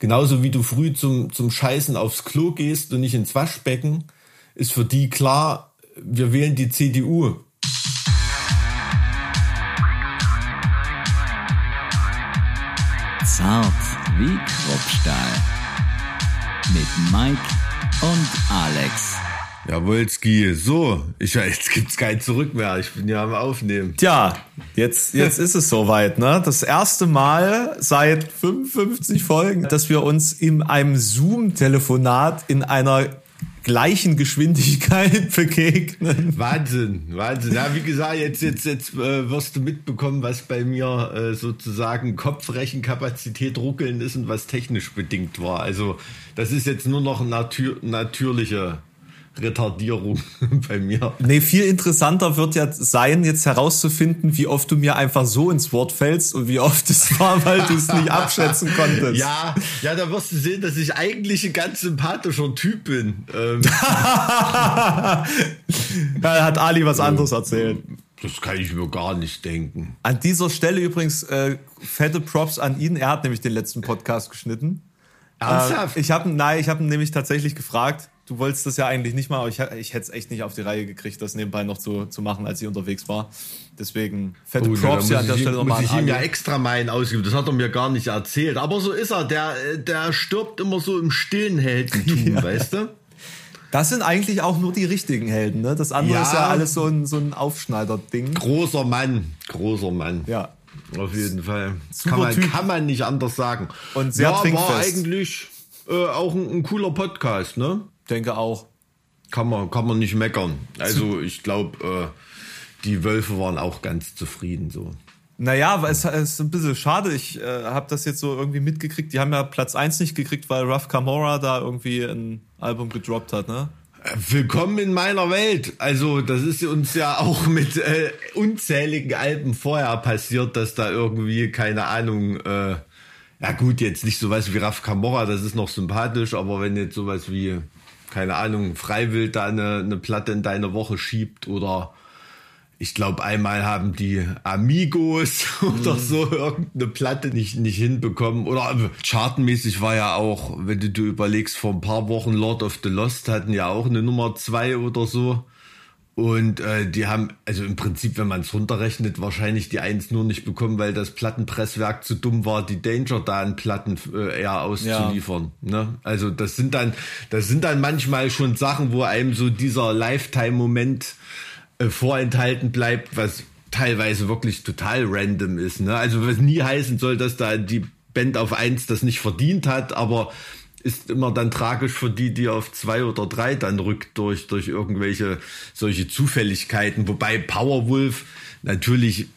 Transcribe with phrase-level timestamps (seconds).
[0.00, 4.04] Genauso wie du früh zum, zum Scheißen aufs Klo gehst und nicht ins Waschbecken,
[4.54, 7.36] ist für die klar, wir wählen die CDU.
[13.26, 13.72] Zart
[14.16, 15.32] wie Kruppstahl.
[16.72, 17.42] Mit Mike
[18.00, 19.19] und Alex.
[19.70, 22.78] Jawolski, so, ich, jetzt gibt's kein Zurück mehr.
[22.78, 23.94] Ich bin ja am Aufnehmen.
[23.96, 24.36] Tja,
[24.74, 26.42] jetzt, jetzt ist es soweit, ne?
[26.44, 33.10] Das erste Mal seit 55 Folgen, dass wir uns in einem Zoom-Telefonat in einer
[33.62, 36.36] gleichen Geschwindigkeit begegnen.
[36.36, 37.54] Wahnsinn, Wahnsinn.
[37.54, 42.16] Ja, wie gesagt, jetzt, jetzt, jetzt äh, wirst du mitbekommen, was bei mir äh, sozusagen
[42.16, 45.60] Kopfrechenkapazität ruckeln ist und was technisch bedingt war.
[45.60, 45.96] Also
[46.34, 48.78] das ist jetzt nur noch natür natürliche
[49.38, 50.20] Retardierung
[50.68, 51.12] bei mir.
[51.18, 55.72] Nee, viel interessanter wird ja sein, jetzt herauszufinden, wie oft du mir einfach so ins
[55.72, 59.16] Wort fällst und wie oft es war, weil du es nicht abschätzen konntest.
[59.16, 63.24] Ja, ja, da wirst du sehen, dass ich eigentlich ein ganz sympathischer Typ bin.
[63.32, 63.62] Ähm.
[63.62, 65.24] da
[66.44, 67.78] hat Ali was anderes erzählt.
[68.22, 69.96] Das kann ich mir gar nicht denken.
[70.02, 72.96] An dieser Stelle übrigens äh, fette Props an ihn.
[72.96, 74.82] Er hat nämlich den letzten Podcast geschnitten.
[75.38, 75.96] Ernsthaft?
[75.96, 79.12] Äh, ich habe nein, ich habe ihn nämlich tatsächlich gefragt du wolltest das ja eigentlich
[79.14, 81.64] nicht mal, aber ich, ich hätte es echt nicht auf die Reihe gekriegt, das nebenbei
[81.64, 83.28] noch zu, zu machen, als ich unterwegs war.
[83.76, 85.84] Deswegen fette oh, Props ja an der Stelle nochmal an.
[85.84, 88.56] Ich ihm ja extra meinen ausgeben, das hat er mir gar nicht erzählt.
[88.56, 92.42] Aber so ist er, der, der stirbt immer so im stillen Heldentum, ja.
[92.42, 92.88] weißt du?
[93.72, 95.74] Das sind eigentlich auch nur die richtigen Helden, ne?
[95.74, 96.22] Das andere ja.
[96.22, 98.34] ist ja alles so ein, so ein Aufschneider-Ding.
[98.34, 100.22] Großer Mann, großer Mann.
[100.26, 100.50] Ja.
[100.96, 101.76] Auf jeden Fall.
[101.90, 102.52] Super kann man, typ.
[102.52, 103.68] kann man nicht anders sagen.
[103.94, 105.48] Und sehr ja, war eigentlich
[105.88, 107.80] äh, auch ein, ein cooler Podcast, ne?
[108.10, 108.66] Denke auch.
[109.30, 110.58] Kann man, kann man nicht meckern.
[110.78, 114.92] Also ich glaube, äh, die Wölfe waren auch ganz zufrieden so.
[115.38, 117.14] Naja, es, ist ein bisschen schade.
[117.14, 119.12] Ich äh, habe das jetzt so irgendwie mitgekriegt.
[119.12, 123.32] Die haben ja Platz 1 nicht gekriegt, weil Ruff Camora da irgendwie ein Album gedroppt
[123.32, 123.70] hat, ne?
[124.28, 125.74] Willkommen in meiner Welt.
[125.78, 131.50] Also das ist uns ja auch mit äh, unzähligen Alben vorher passiert, dass da irgendwie,
[131.50, 132.76] keine Ahnung, äh,
[133.40, 136.94] ja gut, jetzt nicht sowas wie Raf Camora, das ist noch sympathisch, aber wenn jetzt
[136.94, 137.60] sowas wie
[138.10, 141.94] keine Ahnung, freiwillig da eine, eine Platte in deine Woche schiebt oder
[142.82, 145.98] ich glaube, einmal haben die Amigos oder mhm.
[145.98, 148.46] so irgendeine Platte nicht, nicht hinbekommen.
[148.46, 152.80] Oder chartenmäßig war ja auch, wenn du dir überlegst, vor ein paar Wochen Lord of
[152.82, 155.44] the Lost hatten ja auch eine Nummer zwei oder so.
[156.20, 160.22] Und äh, die haben, also im Prinzip, wenn man es runterrechnet, wahrscheinlich die Eins nur
[160.22, 164.60] nicht bekommen, weil das Plattenpresswerk zu dumm war, die Danger da an Platten äh, eher
[164.60, 165.52] auszuliefern.
[165.62, 165.84] Ja.
[165.84, 165.94] Ne?
[166.02, 166.92] Also das sind dann,
[167.30, 171.14] das sind dann manchmal schon Sachen, wo einem so dieser Lifetime-Moment
[171.78, 175.80] äh, vorenthalten bleibt, was teilweise wirklich total random ist.
[175.80, 175.96] Ne?
[175.96, 179.94] Also was nie heißen soll, dass da die Band auf eins das nicht verdient hat,
[179.94, 180.32] aber
[180.82, 184.68] ist immer dann tragisch für die, die auf zwei oder drei dann rückt durch, durch
[184.68, 185.38] irgendwelche
[185.74, 187.06] solche Zufälligkeiten.
[187.08, 188.24] Wobei Powerwolf
[188.62, 189.28] natürlich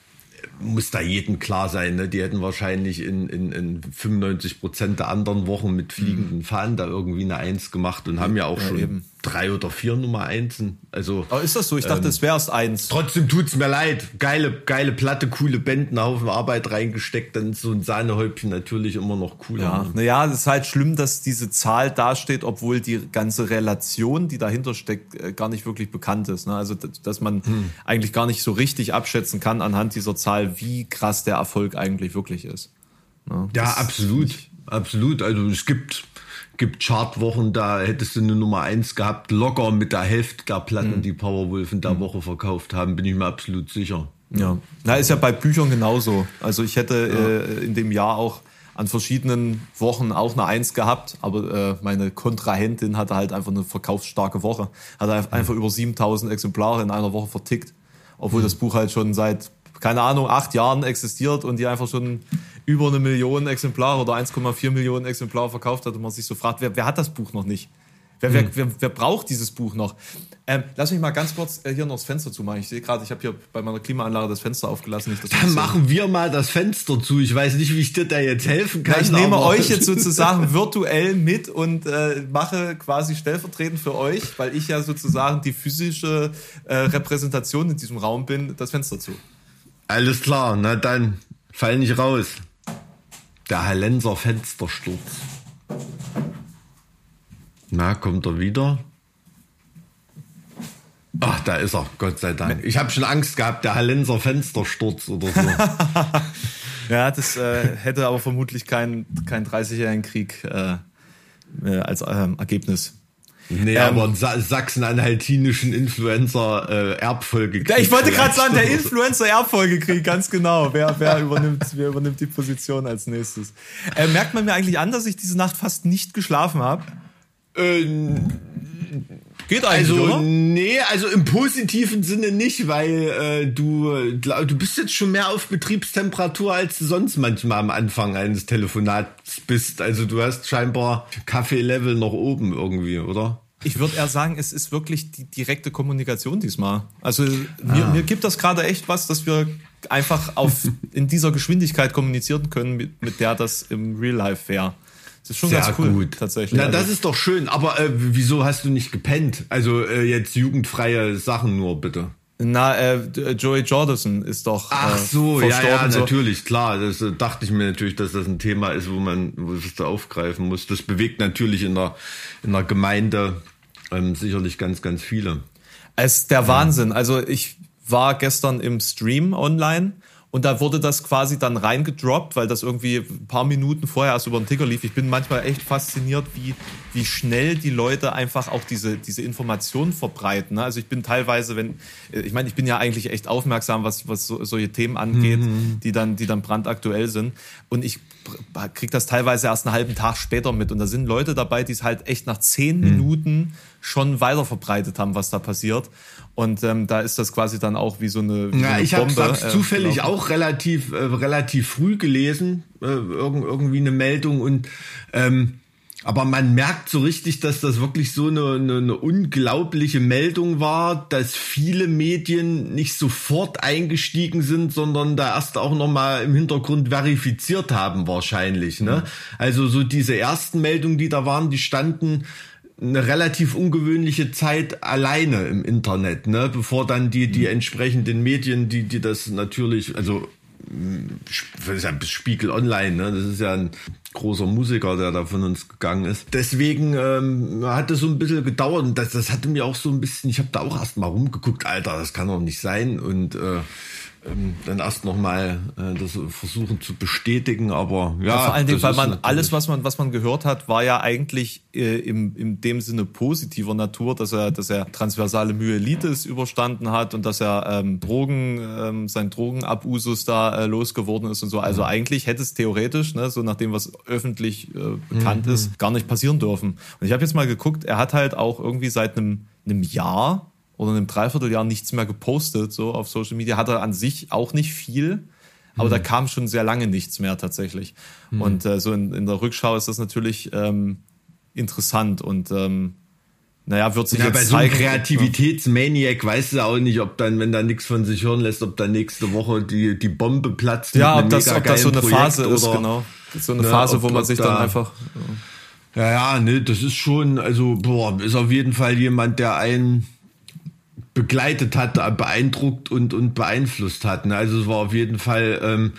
[0.59, 1.95] muss da jedem klar sein.
[1.95, 2.07] Ne?
[2.07, 6.43] Die hätten wahrscheinlich in, in, in 95 Prozent der anderen Wochen mit fliegenden mhm.
[6.43, 9.05] Fahnen da irgendwie eine Eins gemacht und haben ja auch ja, schon eben.
[9.23, 10.77] Drei oder vier Nummer Einsen.
[10.91, 11.77] Also, Aber ist das so?
[11.77, 12.89] Ich dachte, ähm, es wäre erst eins.
[12.89, 14.19] Trotzdem tut's mir leid.
[14.19, 18.95] Geile, geile Platte, coole Band, einen Haufen Arbeit reingesteckt, dann ist so ein Sahnehäubchen natürlich
[18.95, 19.63] immer noch cooler.
[19.63, 24.37] Ja, naja, es ist halt schlimm, dass diese Zahl dasteht, obwohl die ganze Relation, die
[24.37, 26.45] dahinter steckt, äh, gar nicht wirklich bekannt ist.
[26.45, 26.55] Ne?
[26.55, 27.69] Also, dass man hm.
[27.85, 32.13] eigentlich gar nicht so richtig abschätzen kann anhand dieser Zahl, wie krass der Erfolg eigentlich
[32.13, 32.71] wirklich ist.
[33.25, 33.49] Ne?
[33.55, 34.31] Ja, absolut.
[34.65, 35.21] Absolut.
[35.21, 36.03] Also es gibt
[36.57, 40.97] gibt Chartwochen, da hättest du eine Nummer eins gehabt, locker mit der Hälfte der Platten,
[40.97, 41.01] mhm.
[41.01, 41.99] die Powerwolf in der mhm.
[41.99, 44.07] Woche verkauft haben, bin ich mir absolut sicher.
[44.35, 46.25] Ja, na ist ja bei Büchern genauso.
[46.41, 47.59] Also ich hätte ja.
[47.59, 48.41] äh, in dem Jahr auch
[48.75, 53.63] an verschiedenen Wochen auch eine Eins gehabt, aber äh, meine Kontrahentin hatte halt einfach eine
[53.63, 54.69] verkaufsstarke Woche.
[54.99, 55.27] Hat mhm.
[55.31, 57.73] einfach über 7000 Exemplare in einer Woche vertickt,
[58.17, 58.45] obwohl mhm.
[58.45, 62.21] das Buch halt schon seit, keine Ahnung, acht Jahren existiert und die einfach schon
[62.65, 66.61] über eine Million Exemplare oder 1,4 Millionen Exemplare verkauft hat und man sich so fragt,
[66.61, 67.69] wer, wer hat das Buch noch nicht?
[68.19, 68.49] Wer, hm.
[68.53, 69.95] wer, wer, wer braucht dieses Buch noch?
[70.47, 72.61] Ähm, lass mich mal ganz kurz äh, hier noch das Fenster zumachen.
[72.61, 75.11] Ich sehe gerade, ich habe hier bei meiner Klimaanlage das Fenster aufgelassen.
[75.11, 77.19] Nicht, Dann machen wir mal das Fenster zu.
[77.19, 78.95] Ich weiß nicht, wie ich dir da jetzt helfen kann.
[78.97, 84.39] Na, ich nehme euch jetzt sozusagen virtuell mit und äh, mache quasi stellvertretend für euch,
[84.39, 86.31] weil ich ja sozusagen die physische
[86.63, 89.11] äh, Repräsentation in diesem Raum bin, das Fenster zu.
[89.87, 91.19] Alles klar, na dann
[91.51, 92.27] fall nicht raus.
[93.53, 94.97] Der Hallenser Fenstersturz.
[97.69, 98.79] Na, kommt er wieder?
[101.19, 102.63] Ach, da ist er, Gott sei Dank.
[102.63, 105.41] Ich habe schon Angst gehabt, der Hallenser Fenstersturz oder so.
[106.89, 110.77] Ja, das äh, hätte aber vermutlich keinen kein 30-jährigen Krieg äh,
[111.63, 113.02] äh, als ähm, Ergebnis.
[113.61, 120.29] Nee, Ähm, aber einen Sa sachsen-anhaltinischen Influencer äh, ich wollte gerade sagen, der Influencer-Erbfolgekrieg, ganz
[120.29, 120.73] genau.
[120.73, 123.53] Wer, wer, übernimmt, wer übernimmt die Position als nächstes?
[123.95, 126.83] Äh, merkt man mir eigentlich an, dass ich diese Nacht fast nicht geschlafen habe?
[127.55, 128.27] Ähm,
[129.47, 130.21] Geht eigentlich, also oder?
[130.21, 135.29] nee, also im positiven Sinne nicht, weil äh, du glaub, du bist jetzt schon mehr
[135.29, 139.81] auf Betriebstemperatur als du sonst manchmal am Anfang eines Telefonats bist.
[139.81, 143.42] Also du hast scheinbar Kaffeelevel noch oben irgendwie, oder?
[143.63, 146.83] Ich würde eher sagen, es ist wirklich die direkte Kommunikation diesmal.
[147.01, 149.47] Also mir, mir gibt das gerade echt was, dass wir
[149.89, 154.73] einfach auf in dieser Geschwindigkeit kommunizieren können, mit, mit der das im Real Life wäre.
[155.21, 156.17] Das ist schon Sehr ganz cool, gut.
[156.19, 156.59] tatsächlich.
[156.59, 157.47] Na, das ist doch schön.
[157.47, 159.45] Aber äh, wieso hast du nicht gepennt?
[159.47, 162.09] Also äh, jetzt jugendfreie Sachen nur bitte.
[162.39, 165.85] Na, äh, Joey Jordison ist doch Ach äh, so, ja, verstorben.
[165.85, 165.99] ja, so.
[165.99, 166.77] natürlich, klar.
[166.77, 169.75] Das äh, dachte ich mir natürlich, dass das ein Thema ist, wo man, wo es
[169.75, 170.67] da aufgreifen muss.
[170.67, 171.95] Das bewegt natürlich in der,
[172.43, 173.41] in der Gemeinde
[173.93, 175.41] ähm, sicherlich ganz, ganz viele.
[175.95, 176.91] Es ist der Wahnsinn.
[176.91, 177.57] Also ich
[177.87, 179.93] war gestern im Stream online
[180.33, 184.25] und da wurde das quasi dann reingedroppt, weil das irgendwie ein paar Minuten vorher erst
[184.25, 184.83] über den Ticker lief.
[184.83, 186.55] Ich bin manchmal echt fasziniert, wie,
[186.91, 190.55] wie schnell die Leute einfach auch diese, diese Informationen verbreiten.
[190.55, 190.63] ne?
[190.63, 191.75] Also ich bin teilweise, wenn,
[192.11, 195.41] ich meine, ich bin ja eigentlich echt aufmerksam, was, was so, solche Themen angeht,
[195.83, 197.33] die dann, die dann brandaktuell sind.
[197.69, 197.99] Und ich
[198.73, 200.71] krieg das teilweise erst einen halben Tag später mit.
[200.71, 204.99] Und da sind Leute dabei, die es halt echt nach zehn Minuten schon weiter verbreitet
[204.99, 205.89] haben, was da passiert.
[206.35, 208.83] Und ähm, da ist das quasi dann auch wie so eine, wie so Ja, eine
[208.83, 209.31] ich habe Bombe.
[209.33, 210.13] es äh, zufällig gelaufen.
[210.15, 214.67] auch relativ, äh, relativ früh gelesen, äh, irgend, irgendwie eine Meldung und
[215.13, 215.59] ähm,
[216.03, 221.07] aber man merkt so richtig, dass das wirklich so eine, eine, eine unglaubliche Meldung war,
[221.09, 226.89] dass viele Medien nicht sofort eingestiegen sind, sondern da erst auch noch mal im Hintergrund
[226.89, 228.81] verifiziert haben wahrscheinlich.
[228.81, 229.03] Ne?
[229.37, 232.25] Also so diese ersten Meldungen, die da waren, die standen
[232.81, 238.83] eine relativ ungewöhnliche Zeit alleine im Internet, ne, bevor dann die die entsprechenden Medien, die
[238.83, 240.27] die das natürlich, also
[241.57, 243.71] das ist ja Spiegel Online, ne, das ist ja ein
[244.13, 246.27] großer Musiker, der da von uns gegangen ist.
[246.33, 249.89] Deswegen ähm, hat es so ein bisschen gedauert und das, das hatte mir auch so
[249.89, 252.99] ein bisschen, ich habe da auch erst mal rumgeguckt, Alter, das kann doch nicht sein
[252.99, 253.59] und äh,
[254.65, 258.81] dann erst noch mal äh, das versuchen zu bestätigen, aber ja, Ja, vor allen Dingen,
[258.81, 262.61] weil man alles, was man, was man gehört hat, war ja eigentlich äh, im, in
[262.61, 267.65] dem Sinne positiver Natur, dass er, dass er transversale Myelitis überstanden hat und dass er
[267.69, 271.59] ähm, Drogen, ähm, sein Drogenabusus da äh, losgeworden ist und so.
[271.59, 275.91] Also eigentlich hätte es theoretisch, ne, so nach dem, was öffentlich äh, bekannt ist, gar
[275.91, 276.77] nicht passieren dürfen.
[276.99, 280.52] Und ich habe jetzt mal geguckt, er hat halt auch irgendwie seit einem, einem Jahr
[280.83, 283.57] oder einem Dreivierteljahr nichts mehr gepostet, so auf Social Media.
[283.57, 285.23] Hat er an sich auch nicht viel.
[285.75, 287.95] Aber da kam schon sehr lange nichts mehr tatsächlich.
[288.29, 290.97] Und äh, so in, in der Rückschau ist das natürlich ähm,
[291.55, 292.93] interessant und ähm,
[293.65, 294.69] naja, wird sich Ja, jetzt bei so einem.
[294.71, 298.77] Kreativitätsmaniac weißt du auch nicht, ob dann, wenn da nichts von sich hören lässt, ob
[298.77, 300.93] dann nächste Woche die, die Bombe platzt.
[300.95, 303.05] ja, ob das, ob das so eine megageilen Phase Projekt ist, oder- genau.
[303.39, 304.91] So eine ne, Phase, wo ob- man ob sich da- dann einfach.
[305.95, 310.05] Ja, ja, ne, das ist schon, also, boah, ist auf jeden Fall jemand, der einen
[311.13, 314.25] begleitet hat, beeindruckt und, und beeinflusst hat.
[314.25, 314.35] Ne?
[314.35, 315.93] Also es war auf jeden Fall, ähm,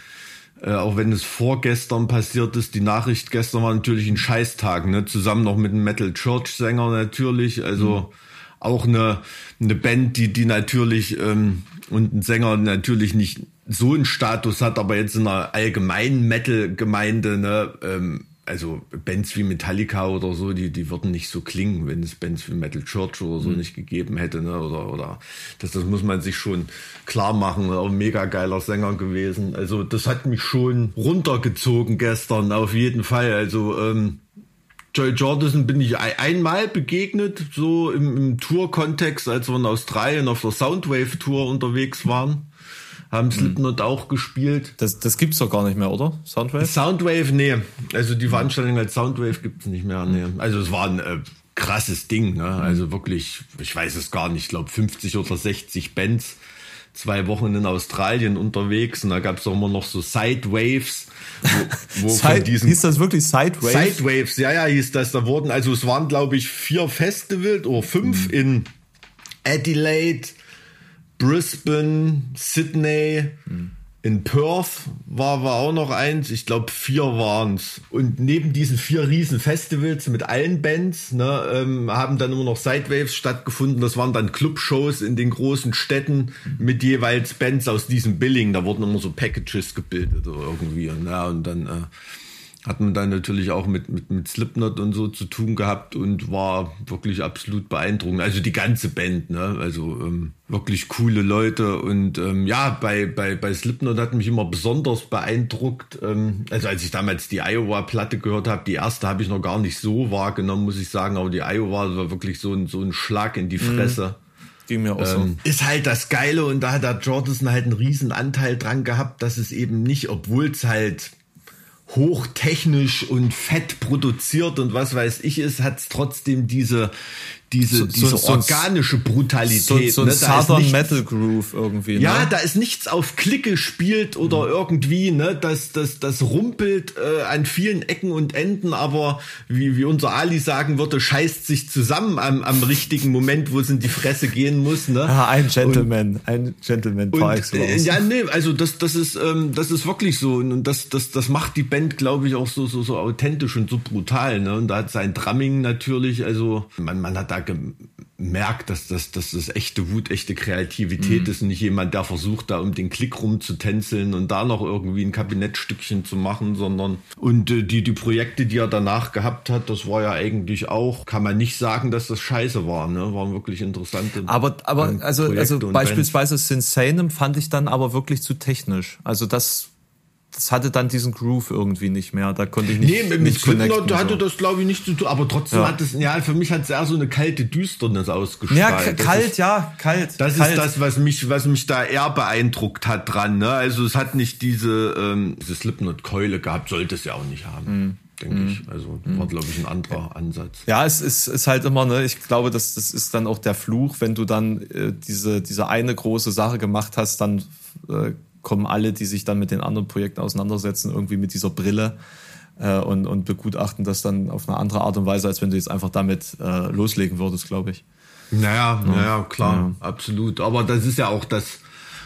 [0.61, 5.05] äh, auch wenn es vorgestern passiert ist, die Nachricht gestern war natürlich ein Scheißtag, ne?
[5.05, 8.13] Zusammen noch mit einem Metal Church Sänger natürlich, also
[8.61, 9.19] auch eine,
[9.61, 14.79] eine Band, die, die natürlich ähm, und ein Sänger natürlich nicht so einen Status hat,
[14.79, 20.71] aber jetzt in einer allgemeinen Metal-Gemeinde, ne, ähm, also Bands wie Metallica oder so, die,
[20.71, 24.17] die würden nicht so klingen, wenn es Bands wie Metal Church oder so nicht gegeben
[24.17, 24.61] hätte, ne?
[24.61, 25.19] Oder, oder
[25.59, 26.67] das, das muss man sich schon
[27.07, 27.71] klar machen.
[27.73, 29.57] Auch ein mega geiler Sänger gewesen.
[29.57, 33.33] Also das hat mich schon runtergezogen gestern, auf jeden Fall.
[33.33, 34.19] Also ähm,
[34.95, 40.29] Joy Jordison bin ich ein- einmal begegnet, so im, im Tour-Kontext, als wir in Australien
[40.29, 42.47] auf der Soundwave-Tour unterwegs waren.
[43.15, 44.75] Haben Slipknot auch gespielt.
[44.79, 46.19] Das, das gibt's doch gar nicht mehr, oder?
[46.27, 46.67] Soundwave?
[46.67, 47.57] Soundwave, nee.
[47.93, 50.25] Also die Veranstaltung als Soundwave gibt's nicht mehr, nee.
[50.39, 51.19] Also es war ein äh,
[51.55, 52.45] krasses Ding, ne?
[52.45, 56.39] Also wirklich, ich weiß es gar nicht, ich glaube 50 oder 60 Bands,
[56.93, 61.07] zwei Wochen in Australien unterwegs und da gab's auch immer noch so Sidewaves,
[61.43, 63.93] wo, wo von Side, diesen hieß das wirklich Sidewave?
[63.93, 65.13] Sidewaves, ja, ja, hieß das.
[65.13, 68.65] Da wurden, also es waren, glaube ich, vier Festivals oder fünf in
[69.45, 70.29] Adelaide,
[71.19, 73.31] Brisbane, Sydney
[74.03, 77.81] In Perth war, war auch noch eins, ich glaube vier waren's.
[77.89, 82.59] Und neben diesen vier riesen Festivals mit allen Bands ne, ähm, haben dann immer noch
[82.59, 83.81] Sidewaves stattgefunden.
[83.81, 88.53] Das waren dann Clubshows in den großen Städten mit jeweils Bands aus diesem Billing.
[88.53, 90.91] Da wurden immer so Packages gebildet oder irgendwie.
[90.91, 91.67] Und, ja, und dann...
[91.67, 91.71] Äh,
[92.67, 96.31] hat man dann natürlich auch mit, mit, mit Slipknot und so zu tun gehabt und
[96.31, 98.23] war wirklich absolut beeindruckend.
[98.23, 99.59] Also die ganze Band, ne?
[99.61, 101.79] Also ähm, wirklich coole Leute.
[101.79, 105.99] Und ähm, ja, bei, bei, bei Slipknot hat mich immer besonders beeindruckt.
[106.03, 109.59] Ähm, also als ich damals die Iowa-Platte gehört habe, die erste habe ich noch gar
[109.59, 111.19] nicht so wahrgenommen, muss ich sagen.
[111.19, 113.77] Aber die Iowa war wirklich so ein, so ein Schlag in die mhm.
[113.77, 114.15] Fresse.
[114.69, 115.19] Ging mir auch so.
[115.19, 118.85] Ähm, ist halt das Geile und da hat der Jordison halt einen riesen Anteil dran
[118.85, 121.11] gehabt, dass es eben nicht, obwohl es halt
[121.89, 126.91] hochtechnisch und fett produziert und was weiß ich ist, hat es trotzdem diese,
[127.55, 129.63] diese, so, diese so, organische Brutalität.
[129.63, 130.11] So, so ne?
[130.11, 131.99] Southern nichts, Metal Groove irgendwie.
[131.99, 132.27] Ja, ne?
[132.29, 134.53] da ist nichts auf Klick gespielt oder mhm.
[134.53, 139.85] irgendwie, ne, das, das, das rumpelt äh, an vielen Ecken und Enden, aber wie, wie
[139.85, 143.89] unser Ali sagen würde, scheißt sich zusammen am, am richtigen Moment, wo es in die
[143.89, 144.89] Fresse gehen muss.
[144.89, 145.03] Ne?
[145.03, 149.53] Ah, ein Gentleman, und, ein Gentleman par äh, Ja, nee, also das, das ist, ähm,
[149.55, 152.67] das ist wirklich so und das, das, das macht die Band, glaube ich, auch so,
[152.67, 154.41] so, so authentisch und so brutal.
[154.41, 154.55] Ne?
[154.55, 159.33] Und da hat sein Drumming natürlich, also man, man hat da gemerkt, dass das, dass
[159.33, 161.31] das echte Wut, echte Kreativität mhm.
[161.31, 165.05] ist und nicht jemand, der versucht, da um den Klick rumzutänzeln und da noch irgendwie
[165.05, 169.69] ein Kabinettstückchen zu machen, sondern und äh, die, die Projekte, die er danach gehabt hat,
[169.71, 173.15] das war ja eigentlich auch, kann man nicht sagen, dass das scheiße war, ne?
[173.15, 174.23] Waren wirklich interessante.
[174.27, 178.99] Aber, aber, ähm, also, also beispielsweise Sinsanum fand ich dann aber wirklich zu technisch.
[179.05, 179.71] Also das
[180.35, 182.33] das hatte dann diesen Groove irgendwie nicht mehr.
[182.33, 182.91] Da konnte ich nicht.
[182.91, 184.17] Nee, mit nicht Slipknot hatte so.
[184.17, 185.69] das glaube ich nicht zu tun, aber trotzdem ja.
[185.69, 188.59] hat es, ja, für mich hat es eher so eine kalte Düsternis ausgestrahlt.
[188.61, 190.15] Ja, kalt, ist, ja, kalt.
[190.19, 190.51] Das kalt.
[190.51, 193.51] ist das, was mich, was mich da eher beeindruckt hat dran, ne?
[193.51, 197.65] Also es hat nicht diese, ähm, diese Slipknot-Keule gehabt, sollte es ja auch nicht haben.
[197.67, 198.49] Mhm denke mhm.
[198.49, 198.69] ich.
[198.69, 200.63] Also war, glaube ich, ein anderer Ansatz.
[200.67, 203.55] Ja, es ist, ist halt immer, ne, ich glaube, das, das ist dann auch der
[203.55, 207.43] Fluch, wenn du dann äh, diese, diese eine große Sache gemacht hast, dann
[207.89, 208.13] äh,
[208.45, 211.97] kommen alle, die sich dann mit den anderen Projekten auseinandersetzen, irgendwie mit dieser Brille
[212.59, 215.57] äh, und, und begutachten das dann auf eine andere Art und Weise, als wenn du
[215.57, 217.85] jetzt einfach damit äh, loslegen würdest, glaube ich.
[218.31, 218.85] Naja, ja.
[218.87, 219.87] naja, klar, ja.
[219.87, 220.41] absolut.
[220.41, 221.59] Aber das ist ja auch das,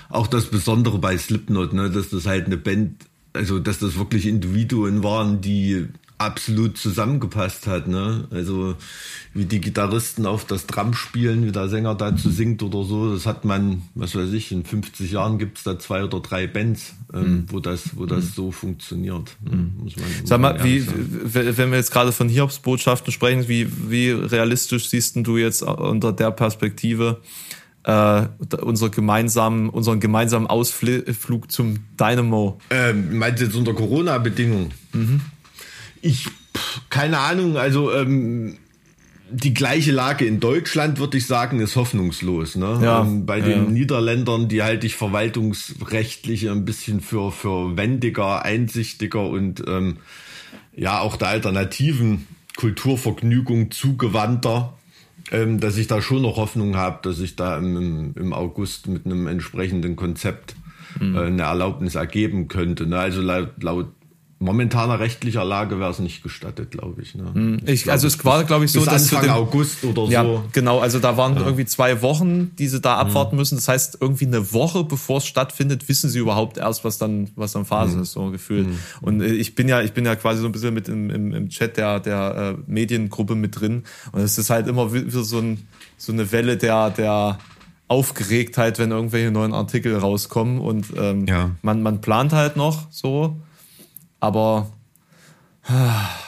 [0.09, 4.26] auch das Besondere bei Slipknot, ne, dass das halt eine Band, also dass das wirklich
[4.26, 7.87] Individuen waren, die absolut zusammengepasst hat.
[7.87, 8.26] Ne?
[8.30, 8.75] Also
[9.34, 13.14] wie die Gitarristen auf das Drum spielen, wie der Sänger dazu singt oder so.
[13.14, 16.46] Das hat man, was weiß ich, in 50 Jahren gibt es da zwei oder drei
[16.46, 17.44] Bands, ähm, mhm.
[17.48, 18.32] wo das, wo das mhm.
[18.34, 19.37] so funktioniert.
[19.40, 19.56] Ne?
[19.56, 19.72] Mhm.
[19.84, 24.10] Muss man, muss Sag mal, wie, wenn wir jetzt gerade von Hiobsbotschaften sprechen, wie, wie
[24.10, 27.20] realistisch siehst du jetzt unter der Perspektive
[27.84, 28.26] äh,
[28.60, 32.58] unser gemeinsamen, unseren gemeinsamen Ausflug zum Dynamo?
[32.70, 34.75] Ähm, meinst du jetzt unter Corona-Bedingungen?
[34.92, 35.20] Mhm.
[36.02, 36.26] Ich,
[36.90, 38.59] keine Ahnung, also ähm,
[39.31, 42.57] die gleiche Lage in Deutschland, würde ich sagen, ist hoffnungslos.
[42.57, 42.81] Ne?
[42.83, 43.71] Ja, ähm, bei den ja.
[43.71, 49.99] Niederländern, die halte ich verwaltungsrechtlich ein bisschen für, für wendiger, einsichtiger und ähm,
[50.75, 52.26] ja auch der alternativen
[52.57, 54.75] Kulturvergnügung zugewandter,
[55.31, 59.05] ähm, dass ich da schon noch Hoffnung habe, dass ich da im, im August mit
[59.05, 60.57] einem entsprechenden Konzept
[60.99, 61.17] mhm.
[61.17, 62.87] äh, eine Erlaubnis ergeben könnte.
[62.87, 62.99] Ne?
[62.99, 63.88] Also laut, laut
[64.40, 67.16] momentaner rechtlicher Lage wäre es nicht gestattet, glaube ich.
[67.16, 67.25] Ne?
[67.33, 70.45] Hm, ich, ich also es war, glaube ich, so, dass Anfang August oder ja, so.
[70.52, 71.40] Genau, also da waren ja.
[71.40, 73.40] irgendwie zwei Wochen, die sie da abwarten mhm.
[73.40, 73.57] müssen.
[73.57, 77.52] Das heißt, irgendwie eine Woche, bevor es stattfindet, wissen sie überhaupt erst, was dann, was
[77.52, 78.02] dann Phase mhm.
[78.02, 78.68] ist, so gefühlt.
[78.68, 78.78] Mhm.
[79.00, 81.35] Und äh, ich bin ja, ich bin ja quasi so ein bisschen mit im, im,
[81.35, 83.83] im Chat der, der äh, Mediengruppe mit drin.
[84.12, 85.66] Und es ist halt immer wieder so, ein,
[85.97, 87.38] so eine Welle der, der
[87.88, 90.61] Aufgeregtheit, wenn irgendwelche neuen Artikel rauskommen.
[90.61, 91.50] Und ähm, ja.
[91.62, 93.40] man, man plant halt noch so
[94.20, 94.70] aber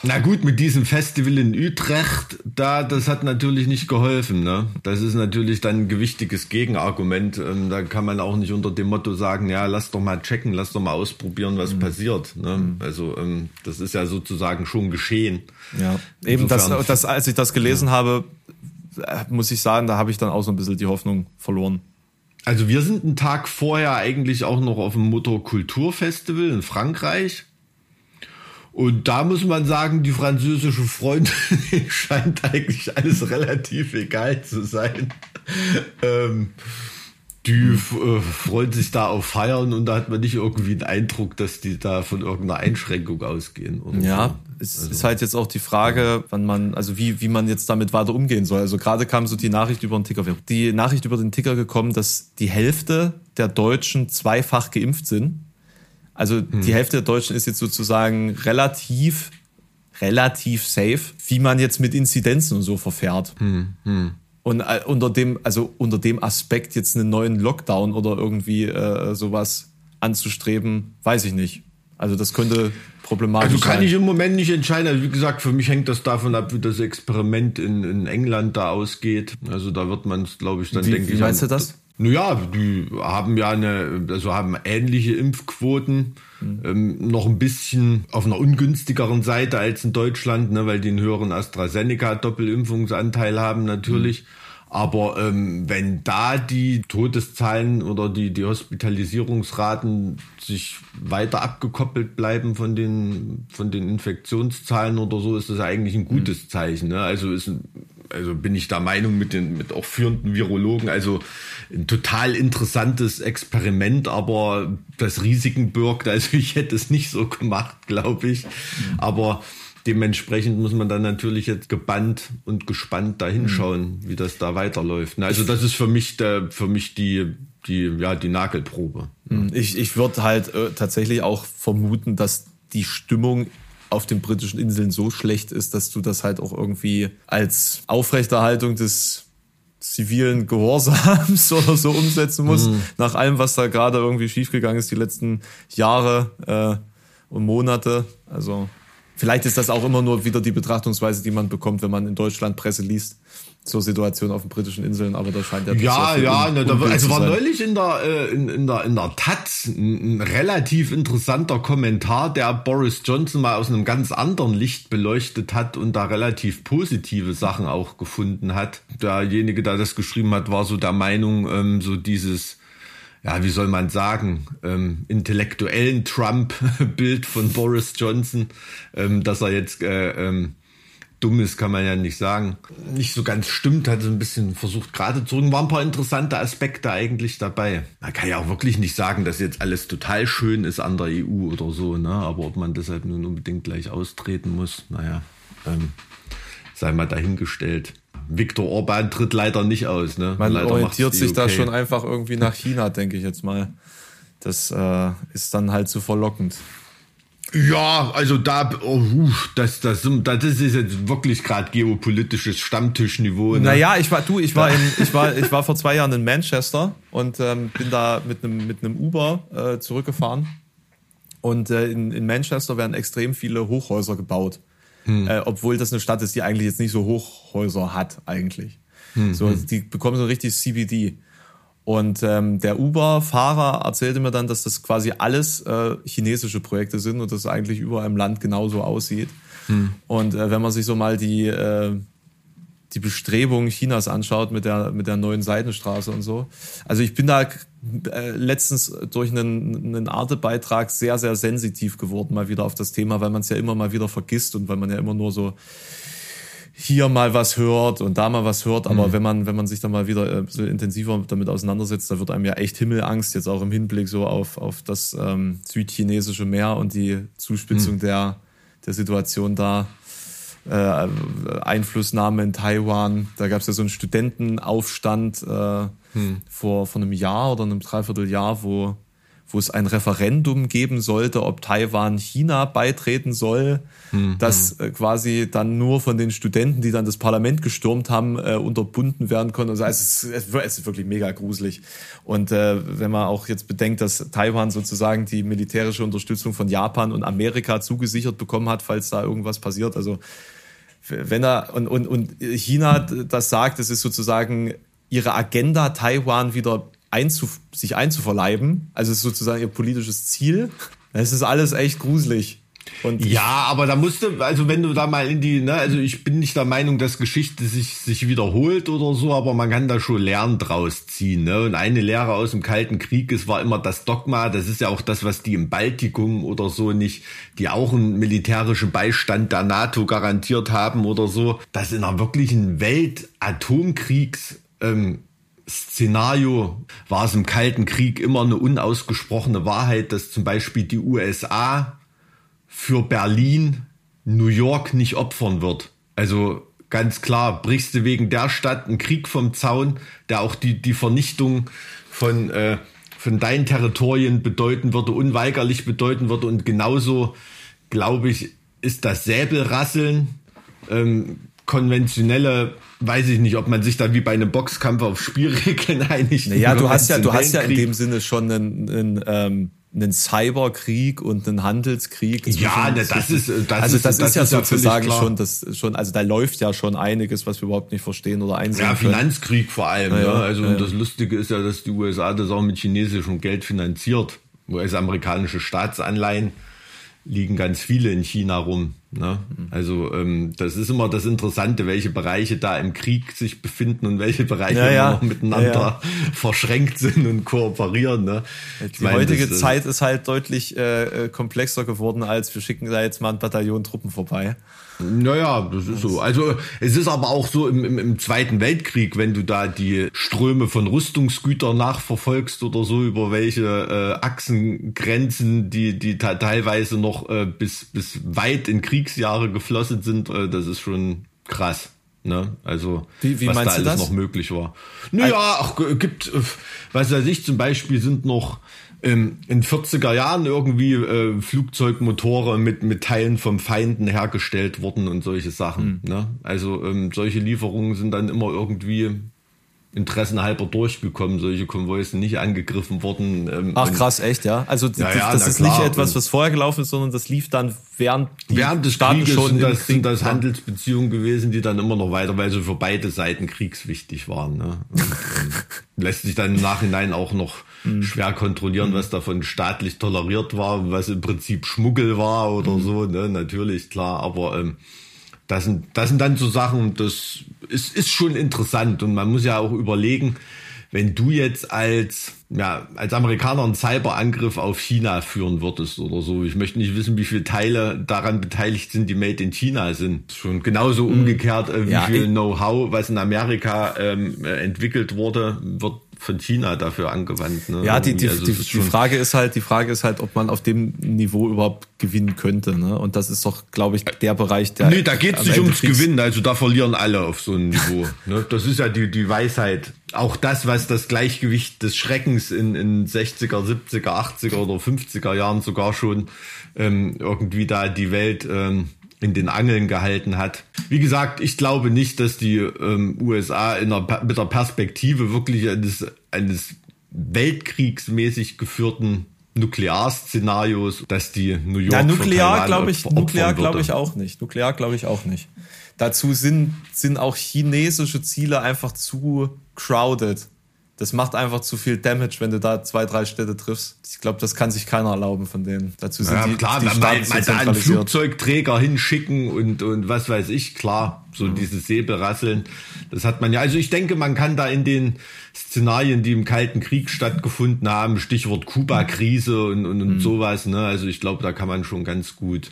[0.02, 4.42] na gut, mit diesem Festival in Utrecht, da, das hat natürlich nicht geholfen.
[4.44, 4.66] Ne?
[4.82, 7.38] Das ist natürlich dann ein gewichtiges Gegenargument.
[7.38, 10.52] Ähm, da kann man auch nicht unter dem Motto sagen, ja, lass doch mal checken,
[10.52, 11.78] lass doch mal ausprobieren, was mhm.
[11.78, 12.36] passiert.
[12.36, 12.58] Ne?
[12.58, 12.76] Mhm.
[12.80, 15.40] Also ähm, das ist ja sozusagen schon geschehen.
[15.78, 17.94] Ja, eben das, das, als ich das gelesen ja.
[17.94, 18.24] habe,
[19.02, 21.80] äh, muss ich sagen, da habe ich dann auch so ein bisschen die Hoffnung verloren.
[22.44, 27.46] Also wir sind einen Tag vorher eigentlich auch noch auf dem Motorkulturfestival in Frankreich.
[28.80, 31.34] Und da muss man sagen, die französische Freundin
[31.88, 35.12] scheint eigentlich alles relativ egal zu sein.
[36.00, 36.52] Ähm,
[37.44, 41.36] die äh, freuen sich da auf Feiern und da hat man nicht irgendwie den Eindruck,
[41.36, 43.82] dass die da von irgendeiner Einschränkung ausgehen.
[44.00, 44.34] ja, so.
[44.60, 44.90] es also.
[44.92, 48.14] ist halt jetzt auch die Frage, wann man, also wie, wie man jetzt damit weiter
[48.14, 48.60] umgehen soll.
[48.60, 50.24] Also gerade kam so die Nachricht über den Ticker.
[50.48, 55.49] Die Nachricht über den Ticker gekommen, dass die Hälfte der Deutschen zweifach geimpft sind
[56.14, 59.30] Also die Hälfte der Deutschen ist jetzt sozusagen relativ,
[60.00, 63.34] relativ safe, wie man jetzt mit Inzidenzen und so verfährt.
[64.42, 69.14] Und äh, unter dem, also unter dem Aspekt jetzt einen neuen Lockdown oder irgendwie äh,
[69.14, 71.62] sowas anzustreben, weiß ich nicht.
[71.98, 73.82] Also das könnte problematisch Also kann sein.
[73.86, 74.86] ich im Moment nicht entscheiden.
[74.88, 78.56] Also wie gesagt, für mich hängt das davon ab, wie das Experiment in, in England
[78.56, 79.34] da ausgeht.
[79.50, 81.20] Also da wird man es, glaube ich, dann Wie- denke wie ich.
[81.20, 81.74] meinst an- du das?
[82.02, 88.38] Naja, die haben ja eine, also haben ähnliche Impfquoten, ähm, noch ein bisschen auf einer
[88.38, 94.24] ungünstigeren Seite als in Deutschland, ne, weil die einen höheren AstraZeneca-Doppelimpfungsanteil haben natürlich.
[94.70, 102.76] Aber ähm, wenn da die Todeszahlen oder die, die Hospitalisierungsraten sich weiter abgekoppelt bleiben von
[102.76, 106.88] den, von den Infektionszahlen oder so, ist das eigentlich ein gutes Zeichen.
[106.88, 107.00] Ne?
[107.00, 107.60] Also ist ein,
[108.12, 111.20] also bin ich der Meinung mit den mit auch führenden Virologen, also
[111.72, 116.08] ein total interessantes Experiment, aber das Risiken birgt.
[116.08, 118.46] Also ich hätte es nicht so gemacht, glaube ich.
[118.98, 119.42] Aber
[119.86, 125.18] dementsprechend muss man dann natürlich jetzt gebannt und gespannt da hinschauen, wie das da weiterläuft.
[125.20, 127.34] Also das ist für mich der, für mich die
[127.66, 129.08] die ja die Nagelprobe.
[129.52, 133.48] Ich, ich würde halt äh, tatsächlich auch vermuten, dass die Stimmung
[133.90, 138.76] auf den britischen Inseln so schlecht ist, dass du das halt auch irgendwie als Aufrechterhaltung
[138.76, 139.26] des
[139.80, 142.70] zivilen Gehorsams oder so umsetzen musst.
[142.98, 148.04] Nach allem, was da gerade irgendwie schiefgegangen ist, die letzten Jahre äh, und Monate.
[148.26, 148.68] Also
[149.16, 152.14] vielleicht ist das auch immer nur wieder die Betrachtungsweise, die man bekommt, wenn man in
[152.14, 153.19] Deutschland Presse liest
[153.62, 156.78] zur Situation auf den britischen Inseln, aber da scheint ja Ja, viel ja, ne, da,
[156.80, 160.92] also war neulich in der, äh, in, in der, in der Taz ein, ein relativ
[160.92, 166.04] interessanter Kommentar, der Boris Johnson mal aus einem ganz anderen Licht beleuchtet hat und da
[166.04, 168.80] relativ positive Sachen auch gefunden hat.
[169.00, 172.56] Derjenige, der das geschrieben hat, war so der Meinung, ähm, so dieses,
[173.22, 178.48] ja, wie soll man sagen, ähm, intellektuellen Trump-Bild von Boris Johnson,
[178.94, 180.54] ähm, dass er jetzt äh, ähm,
[181.20, 182.56] dumm ist, kann man ja nicht sagen.
[182.94, 185.52] Nicht so ganz stimmt, hat so ein bisschen versucht gerade zu rücken.
[185.52, 187.84] Waren ein paar interessante Aspekte eigentlich dabei.
[188.00, 191.06] Man kann ja auch wirklich nicht sagen, dass jetzt alles total schön ist an der
[191.08, 192.08] EU oder so, ne?
[192.08, 195.22] Aber ob man deshalb nun unbedingt gleich austreten muss, naja,
[195.66, 195.92] ähm,
[196.74, 197.92] sei mal dahingestellt.
[198.28, 200.36] Viktor Orban tritt leider nicht aus, ne?
[200.38, 203.72] Man leider orientiert sich da schon einfach irgendwie nach China, denke ich jetzt mal.
[204.40, 206.56] Das äh, ist dann halt zu verlockend.
[207.52, 209.02] Ja, also da, oh,
[209.56, 213.54] das, das, das ist jetzt wirklich gerade geopolitisches Stammtischniveau.
[213.54, 213.60] Ne?
[213.60, 216.22] Naja, ich war, du, ich war, in, ich war, ich war vor zwei Jahren in
[216.22, 220.46] Manchester und ähm, bin da mit einem mit einem Uber äh, zurückgefahren.
[221.40, 224.60] Und äh, in, in Manchester werden extrem viele Hochhäuser gebaut.
[225.06, 228.78] Äh, obwohl das eine Stadt ist, die eigentlich jetzt nicht so Hochhäuser hat, eigentlich.
[229.32, 231.18] So, die bekommen so richtig CBD.
[231.90, 237.20] Und ähm, der Uber-Fahrer erzählte mir dann, dass das quasi alles äh, chinesische Projekte sind
[237.20, 239.28] und das eigentlich überall im Land genauso aussieht.
[240.06, 241.98] Und äh, wenn man sich so mal die, äh,
[242.92, 246.46] die Bestrebungen Chinas anschaut mit der, mit der neuen Seidenstraße und so.
[246.84, 252.46] Also ich bin da äh, letztens durch einen, einen Arte-Beitrag sehr, sehr sensitiv geworden mal
[252.46, 254.90] wieder auf das Thema, weil man es ja immer mal wieder vergisst und weil man
[254.90, 255.54] ja immer nur so
[256.80, 259.80] hier mal was hört und da mal was hört, aber wenn man wenn man sich
[259.80, 263.48] dann mal wieder äh, so intensiver damit auseinandersetzt, da wird einem ja echt Himmelangst jetzt
[263.48, 268.36] auch im Hinblick so auf auf das ähm, südchinesische Meer und die Zuspitzung der
[268.86, 269.86] der Situation da.
[270.68, 271.08] Äh,
[271.62, 273.28] Einflussnahme in Taiwan.
[273.38, 278.62] Da gab es ja so einen Studentenaufstand äh, vor, vor einem Jahr oder einem Dreivierteljahr,
[278.62, 278.94] wo,
[279.52, 283.80] wo es ein Referendum geben sollte, ob Taiwan China beitreten soll,
[284.38, 288.54] das äh, quasi dann nur von den Studenten, die dann das Parlament gestürmt haben, äh,
[288.54, 289.72] unterbunden werden konnte.
[289.72, 291.82] Also es ist, es ist wirklich mega gruselig.
[292.24, 297.12] Und äh, wenn man auch jetzt bedenkt, dass Taiwan sozusagen die militärische Unterstützung von Japan
[297.12, 300.18] und Amerika zugesichert bekommen hat, falls da irgendwas passiert, also
[301.08, 304.74] wenn er und, und, und China das sagt, es ist sozusagen
[305.08, 308.90] ihre Agenda, Taiwan wieder einzuf sich einzuverleiben.
[308.94, 310.70] Also es ist sozusagen ihr politisches Ziel.
[311.12, 312.60] Es ist alles echt gruselig.
[313.02, 316.24] Und Ja, aber da musste, also wenn du da mal in die, ne, also ich
[316.24, 320.00] bin nicht der Meinung, dass Geschichte sich, sich wiederholt oder so, aber man kann da
[320.00, 321.62] schon Lernen draus ziehen, ne?
[321.62, 324.88] Und eine Lehre aus dem Kalten Krieg, es war immer das Dogma, das ist ja
[324.88, 327.22] auch das, was die im Baltikum oder so nicht,
[327.58, 332.80] die auch einen militärischen Beistand der NATO garantiert haben oder so, dass in einer wirklichen
[332.80, 335.20] Welt-Atomkriegs, ähm,
[335.70, 341.98] Szenario war es im Kalten Krieg immer eine unausgesprochene Wahrheit, dass zum Beispiel die USA
[342.66, 343.86] für Berlin
[344.24, 345.92] New York nicht opfern wird.
[346.16, 350.82] Also ganz klar, brichst du wegen der Stadt einen Krieg vom Zaun, der auch die,
[350.82, 351.70] die Vernichtung
[352.10, 352.78] von, äh,
[353.16, 356.46] von deinen Territorien bedeuten würde, unweigerlich bedeuten würde.
[356.46, 357.36] Und genauso,
[357.90, 360.28] glaube ich, ist das Säbelrasseln.
[360.90, 366.02] Ähm, konventionelle, weiß ich nicht, ob man sich da wie bei einem Boxkampf auf Spielregeln
[366.08, 366.48] einigt.
[366.48, 370.12] Naja, du hast ja, du hast ja in dem Sinne schon einen, einen ähm, einen
[370.12, 372.46] Cyberkrieg und einen Handelskrieg.
[372.46, 375.66] Ja, das, das ist das also das, ist, das ist ja sozusagen ja schon das
[375.72, 378.84] schon also da läuft ja schon einiges, was wir überhaupt nicht verstehen oder einsehen.
[378.84, 380.12] Ja, Finanzkrieg vor allem.
[380.12, 380.32] Ja, ne?
[380.34, 380.74] Also ja.
[380.74, 386.52] das Lustige ist ja, dass die USA das auch mit chinesischem Geld finanziert, US-amerikanische Staatsanleihen
[387.30, 388.94] liegen ganz viele in China rum.
[389.12, 389.38] Ne?
[389.70, 394.18] Also ähm, das ist immer das Interessante, welche Bereiche da im Krieg sich befinden und
[394.18, 395.10] welche Bereiche ja, ja.
[395.12, 396.00] noch miteinander ja,
[396.32, 398.24] verschränkt sind und kooperieren.
[398.24, 398.42] Ne?
[398.80, 402.62] Die meine, heutige das, äh, Zeit ist halt deutlich äh, äh, komplexer geworden, als wir
[402.62, 404.56] schicken da jetzt mal ein Bataillon Truppen vorbei.
[405.02, 406.20] Naja, das ist so.
[406.20, 410.08] Also es ist aber auch so im, im, im Zweiten Weltkrieg, wenn du da die
[410.12, 413.62] Ströme von Rüstungsgütern nachverfolgst oder so über welche
[414.20, 420.48] äh, Achsengrenzen, die die teilweise noch äh, bis bis weit in Kriegsjahre geflossen sind, äh,
[420.48, 421.90] das ist schon krass.
[422.22, 422.56] Ne?
[422.64, 424.00] Also wie, wie was da alles das?
[424.00, 424.74] noch möglich war.
[425.10, 426.40] Naja, ach, gibt, äh,
[426.92, 428.58] was weiß ich, zum Beispiel sind noch
[429.02, 435.24] ähm, in 40er Jahren irgendwie äh, Flugzeugmotoren mit, mit Teilen vom Feinden hergestellt worden und
[435.24, 436.00] solche Sachen.
[436.02, 436.10] Mhm.
[436.10, 436.26] Ne?
[436.42, 439.20] Also ähm, solche Lieferungen sind dann immer irgendwie
[439.92, 441.40] interessenhalber durchgekommen.
[441.40, 443.50] Solche Konvois sind nicht angegriffen worden.
[443.52, 444.64] Ähm, Ach krass, echt, ja?
[444.68, 445.78] Also ja, das, ja, das ist klar.
[445.78, 449.34] nicht etwas, was vorher gelaufen ist, sondern das lief dann während Während des Staaten Krieges
[449.34, 452.62] schon sind das, Krieg sind das Handelsbeziehungen gewesen, die dann immer noch weiter, weil sie
[452.62, 454.58] für beide Seiten kriegswichtig waren.
[454.58, 454.78] Ne?
[454.90, 455.08] Und, und
[456.04, 458.02] lässt sich dann im Nachhinein auch noch mhm.
[458.02, 462.82] schwer kontrollieren, was davon staatlich toleriert war, was im Prinzip Schmuggel war oder mhm.
[462.82, 463.28] so, ne?
[463.28, 464.76] Natürlich, klar, aber ähm,
[465.46, 469.44] das sind, das sind dann so Sachen, das ist, ist schon interessant und man muss
[469.44, 470.36] ja auch überlegen,
[470.92, 476.42] wenn du jetzt als, ja, als Amerikaner einen Cyberangriff auf China führen würdest oder so,
[476.42, 480.32] ich möchte nicht wissen, wie viele Teile daran beteiligt sind, die made in China sind.
[480.32, 481.20] Schon genauso mhm.
[481.20, 486.76] umgekehrt, äh, wie ja, viel Know-how, was in Amerika ähm, entwickelt wurde, wird von China
[486.76, 487.70] dafür angewandt.
[487.70, 487.82] Ne?
[487.82, 490.50] Ja, die, die, also die, die Frage ist halt, die Frage ist halt, ob man
[490.50, 492.78] auf dem Niveau überhaupt gewinnen könnte.
[492.78, 492.98] Ne?
[492.98, 494.90] Und das ist doch, glaube ich, der Bereich, der.
[494.90, 498.06] Nee, da geht es nicht ums Gewinnen, also da verlieren alle auf so einem Niveau.
[498.26, 498.44] ne?
[498.50, 499.94] Das ist ja die, die Weisheit.
[500.12, 505.62] Auch das, was das Gleichgewicht des Schreckens in, in 60er, 70er, 80er oder 50er Jahren
[505.62, 506.28] sogar schon
[506.76, 510.64] ähm, irgendwie da die Welt ähm, in den Angeln gehalten hat.
[510.88, 515.68] Wie gesagt, ich glaube nicht, dass die ähm, USA in einer, mit der Perspektive wirklich
[515.68, 516.74] eines, eines
[517.10, 524.14] weltkriegsmäßig geführten Nuklearszenarios, dass die New York ja, nuklear glaube ich, nuklear glaube ich auch
[524.14, 524.40] nicht.
[524.40, 525.48] Nuklear glaube ich auch nicht.
[525.98, 530.46] Dazu sind sind auch chinesische Ziele einfach zu crowded.
[531.00, 533.96] Das macht einfach zu viel Damage, wenn du da zwei, drei Städte triffst.
[534.06, 535.94] Ich glaube, das kann sich keiner erlauben von denen.
[535.98, 540.10] Dazu sind ja, die, klar, die man, man, man da einen Flugzeugträger hinschicken und, und
[540.10, 541.54] was weiß ich, klar, so mhm.
[541.54, 542.64] dieses Säbelrasseln,
[543.10, 543.60] das hat man ja.
[543.60, 545.16] Also ich denke, man kann da in den
[545.56, 550.20] Szenarien, die im Kalten Krieg stattgefunden haben, Stichwort Kuba-Krise und, und, und mhm.
[550.20, 550.84] sowas, ne?
[550.84, 552.70] Also ich glaube, da kann man schon ganz gut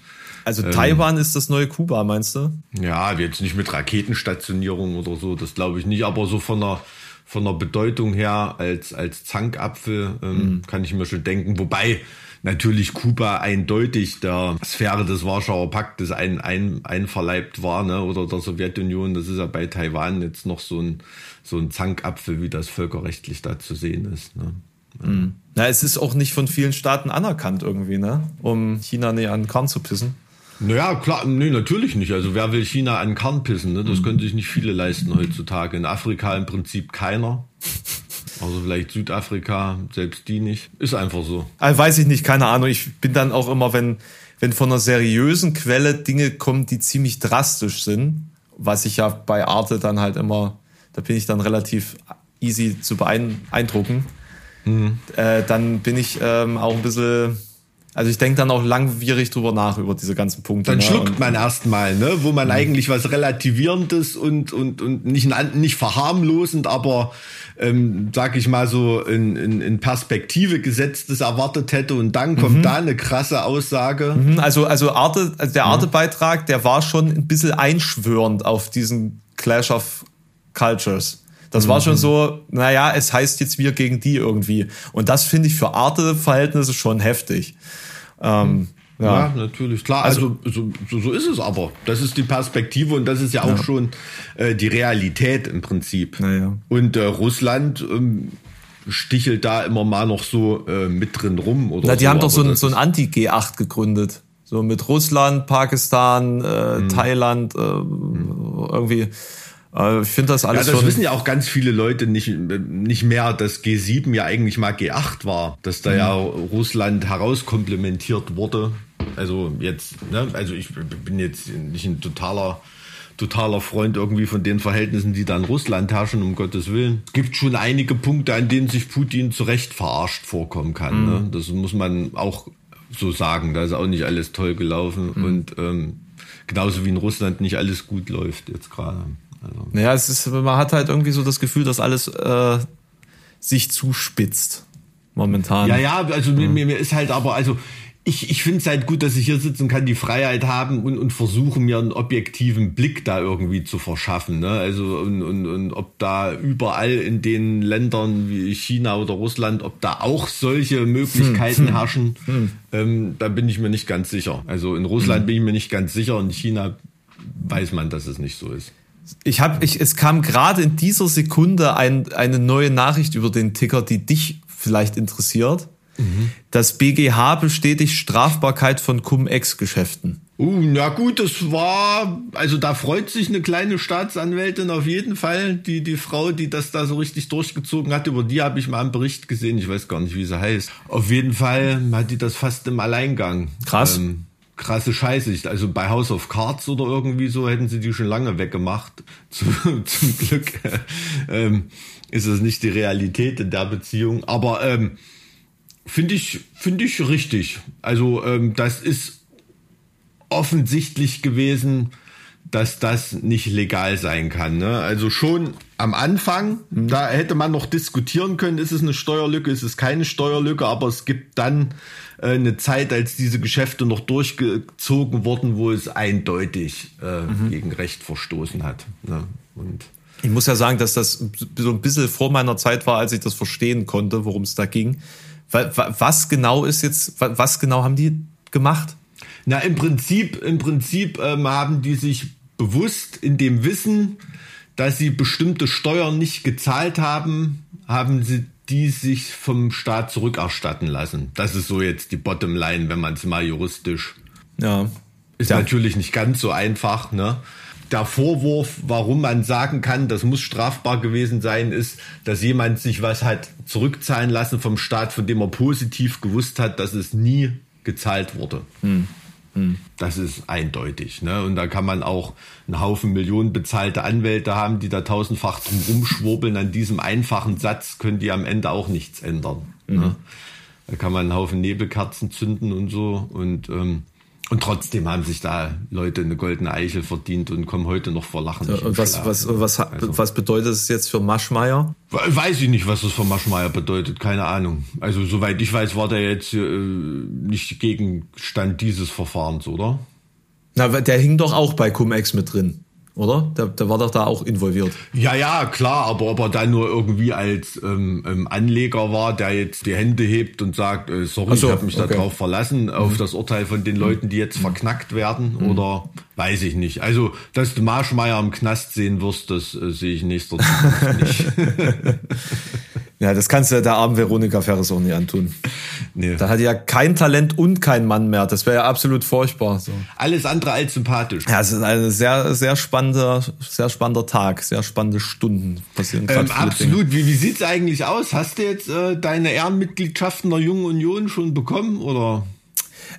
[0.49, 2.51] also ähm, Taiwan ist das neue Kuba, meinst du?
[2.81, 6.81] Ja, jetzt nicht mit Raketenstationierung oder so, das glaube ich nicht, aber so von der
[7.29, 10.62] von der Bedeutung her als, als Zankapfel ähm, mhm.
[10.62, 11.59] kann ich mir schon denken.
[11.59, 12.01] Wobei
[12.43, 18.01] natürlich Kuba eindeutig der Sphäre des Warschauer Paktes ein, ein, einverleibt war, ne?
[18.01, 19.12] oder der Sowjetunion.
[19.12, 21.01] Das ist ja bei Taiwan jetzt noch so ein,
[21.43, 24.35] so ein Zankapfel, wie das völkerrechtlich da zu sehen ist.
[24.35, 24.55] Ne?
[25.03, 25.35] Mhm.
[25.55, 28.23] Na, es ist auch nicht von vielen Staaten anerkannt irgendwie, ne?
[28.41, 30.14] um China näher an den Kahn zu pissen.
[30.61, 32.12] Naja, klar, nee, natürlich nicht.
[32.12, 33.73] Also wer will China an Kern pissen?
[33.75, 33.85] Ne?
[33.85, 34.03] Das mhm.
[34.03, 35.77] können sich nicht viele leisten heutzutage.
[35.77, 37.44] In Afrika im Prinzip keiner.
[38.40, 40.71] Also vielleicht Südafrika, selbst die nicht.
[40.79, 41.49] Ist einfach so.
[41.59, 42.68] Also weiß ich nicht, keine Ahnung.
[42.68, 43.99] Ich bin dann auch immer, wenn,
[44.40, 49.47] wenn von einer seriösen Quelle Dinge kommen, die ziemlich drastisch sind, was ich ja bei
[49.47, 50.59] Arte dann halt immer,
[50.92, 51.97] da bin ich dann relativ
[52.40, 54.05] easy zu beeindrucken.
[54.64, 54.99] Mhm.
[55.16, 57.38] Äh, dann bin ich ähm, auch ein bisschen
[57.94, 60.70] also ich denke dann auch langwierig drüber nach über diese ganzen Punkte.
[60.70, 60.85] Dann ne?
[60.85, 62.18] schluckt und, man erstmal, ne?
[62.22, 62.53] wo man mhm.
[62.53, 67.12] eigentlich was Relativierendes und, und, und nicht, nicht verharmlosend, aber
[67.59, 72.59] ähm, sag ich mal so in, in, in Perspektive gesetztes erwartet hätte und dann kommt
[72.59, 72.62] mhm.
[72.62, 74.14] da eine krasse Aussage.
[74.14, 79.20] Mhm, also, also Arte, also der Arte-Beitrag, der war schon ein bisschen einschwörend auf diesen
[79.37, 80.05] Clash of
[80.55, 81.24] Cultures.
[81.50, 81.68] Das mhm.
[81.70, 81.98] war schon mhm.
[81.98, 84.66] so, naja, es heißt jetzt wir gegen die irgendwie.
[84.92, 87.56] Und das finde ich für Arte-Verhältnisse schon heftig.
[88.20, 89.28] Ähm, ja.
[89.28, 89.32] ja.
[89.34, 90.04] natürlich, klar.
[90.04, 91.72] Also, also so, so, ist es aber.
[91.84, 93.62] Das ist die Perspektive und das ist ja auch ja.
[93.62, 93.90] schon
[94.37, 96.18] äh, die Realität im Prinzip.
[96.20, 96.56] Ja.
[96.68, 98.32] Und äh, Russland ähm,
[98.88, 101.72] stichelt da immer mal noch so äh, mit drin rum.
[101.72, 104.22] Oder Na, die so, haben doch so ein, so ein ist- Anti-G8 gegründet.
[104.44, 106.88] So mit Russland, Pakistan, äh, Mhm.
[106.88, 109.08] Thailand, äh, irgendwie.
[109.74, 110.87] Äh, ich finde das Ja, alles das schon.
[110.87, 115.24] wissen ja auch ganz viele Leute nicht, nicht mehr, dass G7 ja eigentlich mal G8
[115.24, 118.72] war, dass da ja Russland herauskomplementiert wurde.
[119.16, 120.68] Also jetzt, ne, also ich
[121.04, 122.61] bin jetzt nicht ein totaler
[123.16, 127.02] totaler Freund irgendwie von den Verhältnissen, die da in Russland herrschen, um Gottes Willen.
[127.09, 131.04] Es gibt schon einige Punkte, an denen sich Putin zu Recht verarscht vorkommen kann.
[131.04, 131.28] Ne?
[131.33, 132.46] Das muss man auch
[132.96, 133.54] so sagen.
[133.54, 135.98] Da ist auch nicht alles toll gelaufen und ähm,
[136.46, 139.04] genauso wie in Russland nicht alles gut läuft jetzt gerade.
[139.42, 139.68] Also.
[139.72, 142.59] Naja, es ist, man hat halt irgendwie so das Gefühl, dass alles äh,
[143.40, 144.64] sich zuspitzt.
[145.14, 145.68] Momentan.
[145.68, 147.59] Ja, ja, also mir, mir mir ist halt aber, also
[148.09, 150.96] ich, ich finde es halt gut, dass ich hier sitzen kann, die Freiheit haben und,
[150.96, 154.40] und versuche mir einen objektiven Blick da irgendwie zu verschaffen.
[154.40, 154.48] Ne?
[154.48, 159.81] Also und, und, und ob da überall in den Ländern wie China oder Russland, ob
[159.83, 162.16] da auch solche Möglichkeiten herrschen,
[162.72, 164.42] ähm, da bin ich mir nicht ganz sicher.
[164.46, 166.77] Also in Russland bin ich mir nicht ganz sicher und in China
[167.46, 168.72] weiß man, dass es nicht so ist.
[169.25, 173.55] Ich habe, ich, es kam gerade in dieser Sekunde ein, eine neue Nachricht über den
[173.55, 175.68] Ticker, die dich vielleicht interessiert.
[176.51, 180.21] Das BGH bestätigt Strafbarkeit von Cum-Ex-Geschäften.
[180.38, 185.57] Uh, na gut, das war, also da freut sich eine kleine Staatsanwältin auf jeden Fall.
[185.57, 188.81] Die, die Frau, die das da so richtig durchgezogen hat, über die habe ich mal
[188.81, 189.59] einen Bericht gesehen.
[189.59, 190.71] Ich weiß gar nicht, wie sie heißt.
[190.87, 193.49] Auf jeden Fall hat die das fast im Alleingang.
[193.66, 193.97] Krass.
[193.97, 194.27] Ähm,
[194.59, 195.49] krasse Scheiße.
[195.49, 199.05] Also bei House of Cards oder irgendwie so hätten sie die schon lange weggemacht.
[199.31, 199.47] Zu,
[199.85, 200.53] zum Glück
[201.29, 201.71] ähm,
[202.11, 204.25] ist es nicht die Realität in der Beziehung.
[204.25, 204.99] Aber ähm,
[205.87, 207.61] finde ich, finde ich richtig.
[207.81, 209.25] Also ähm, das ist
[210.29, 211.90] offensichtlich gewesen,
[212.51, 214.59] dass das nicht legal sein kann.
[214.59, 214.79] Ne?
[214.79, 219.62] Also schon am Anfang, da hätte man noch diskutieren können, ist es eine Steuerlücke, ist
[219.62, 221.75] es keine Steuerlücke, aber es gibt dann
[222.18, 228.02] äh, eine Zeit, als diese Geschäfte noch durchgezogen wurden, wo es eindeutig äh, gegen Recht
[228.02, 228.87] verstoßen hat.
[229.02, 229.24] Ne?
[229.54, 229.85] Und
[230.22, 231.24] Ich muss ja sagen, dass das
[231.57, 234.66] so ein bisschen vor meiner Zeit war, als ich das verstehen konnte, worum es da
[234.66, 234.98] ging.
[235.50, 238.96] Wa- wa- Was genau ist jetzt, wa- was genau haben die gemacht?
[239.46, 242.26] Na, im Prinzip, im Prinzip ähm, haben die sich
[242.59, 244.16] bewusst in dem Wissen,
[244.76, 251.31] dass sie bestimmte Steuern nicht gezahlt haben, haben sie die sich vom Staat zurückerstatten lassen.
[251.35, 254.14] Das ist so jetzt die Bottomline, wenn man es mal juristisch
[254.61, 254.88] Ja.
[255.38, 255.59] ist Ja.
[255.59, 257.38] natürlich nicht ganz so einfach, ne?
[257.90, 263.00] Der Vorwurf, warum man sagen kann, das muss strafbar gewesen sein, ist, dass jemand sich
[263.00, 267.52] was hat zurückzahlen lassen vom Staat, von dem er positiv gewusst hat, dass es nie
[267.85, 268.61] gezahlt wurde.
[269.97, 271.23] Das ist eindeutig.
[271.23, 271.42] Ne?
[271.44, 272.35] Und da kann man auch
[272.66, 276.57] einen Haufen Millionen bezahlte Anwälte haben, die da tausendfach drum rumschwurbeln.
[276.57, 279.75] An diesem einfachen Satz können die am Ende auch nichts ändern.
[279.87, 280.16] Ne?
[280.87, 283.29] Da kann man einen Haufen Nebelkerzen zünden und so.
[283.31, 284.05] Und, ähm,
[284.50, 288.42] und trotzdem haben sich da Leute eine goldene Eichel verdient und kommen heute noch vor
[288.42, 288.66] Lachen.
[288.70, 289.26] nicht Und was, Schlaf.
[289.26, 291.94] was, was, ha- was bedeutet es jetzt für Maschmeyer?
[292.11, 294.84] Weiß ich nicht, was das für Maschmeyer bedeutet, keine Ahnung.
[295.00, 299.98] Also soweit ich weiß, war der jetzt äh, nicht Gegenstand dieses Verfahrens, oder?
[300.74, 302.84] Na, der hing doch auch bei Cum-Ex mit drin,
[303.18, 303.50] oder?
[303.57, 304.92] Der, der war doch da auch involviert.
[305.12, 309.52] Ja, ja, klar, aber ob er dann nur irgendwie als ähm, ähm, Anleger war, der
[309.52, 312.14] jetzt die Hände hebt und sagt, äh, sorry, so, ich habe mich okay.
[312.14, 316.76] darauf verlassen, auf das Urteil von den Leuten, die jetzt verknackt werden, oder weiß ich
[316.76, 317.02] nicht.
[317.02, 321.44] Also, dass du Marschmeier im Knast sehen wirst, das äh, sehe ich nächster Zukunft nicht.
[323.20, 325.52] Ja, das kannst du der armen Veronika Ferres auch nicht antun.
[326.14, 326.37] Nee.
[326.37, 328.46] Da hat die ja kein Talent und kein Mann mehr.
[328.46, 329.81] Das wäre ja absolut furchtbar.
[329.81, 329.90] So.
[330.16, 331.44] Alles andere als sympathisch.
[331.48, 336.26] Ja, es ist ein sehr, sehr spannender, sehr spannender Tag, sehr spannende Stunden passieren.
[336.28, 336.59] Ähm, viele Dinge.
[336.59, 337.11] absolut.
[337.11, 338.33] Wie, wie sieht's eigentlich aus?
[338.33, 342.44] Hast du jetzt äh, deine Ehrenmitgliedschaft in der Jungen Union schon bekommen oder?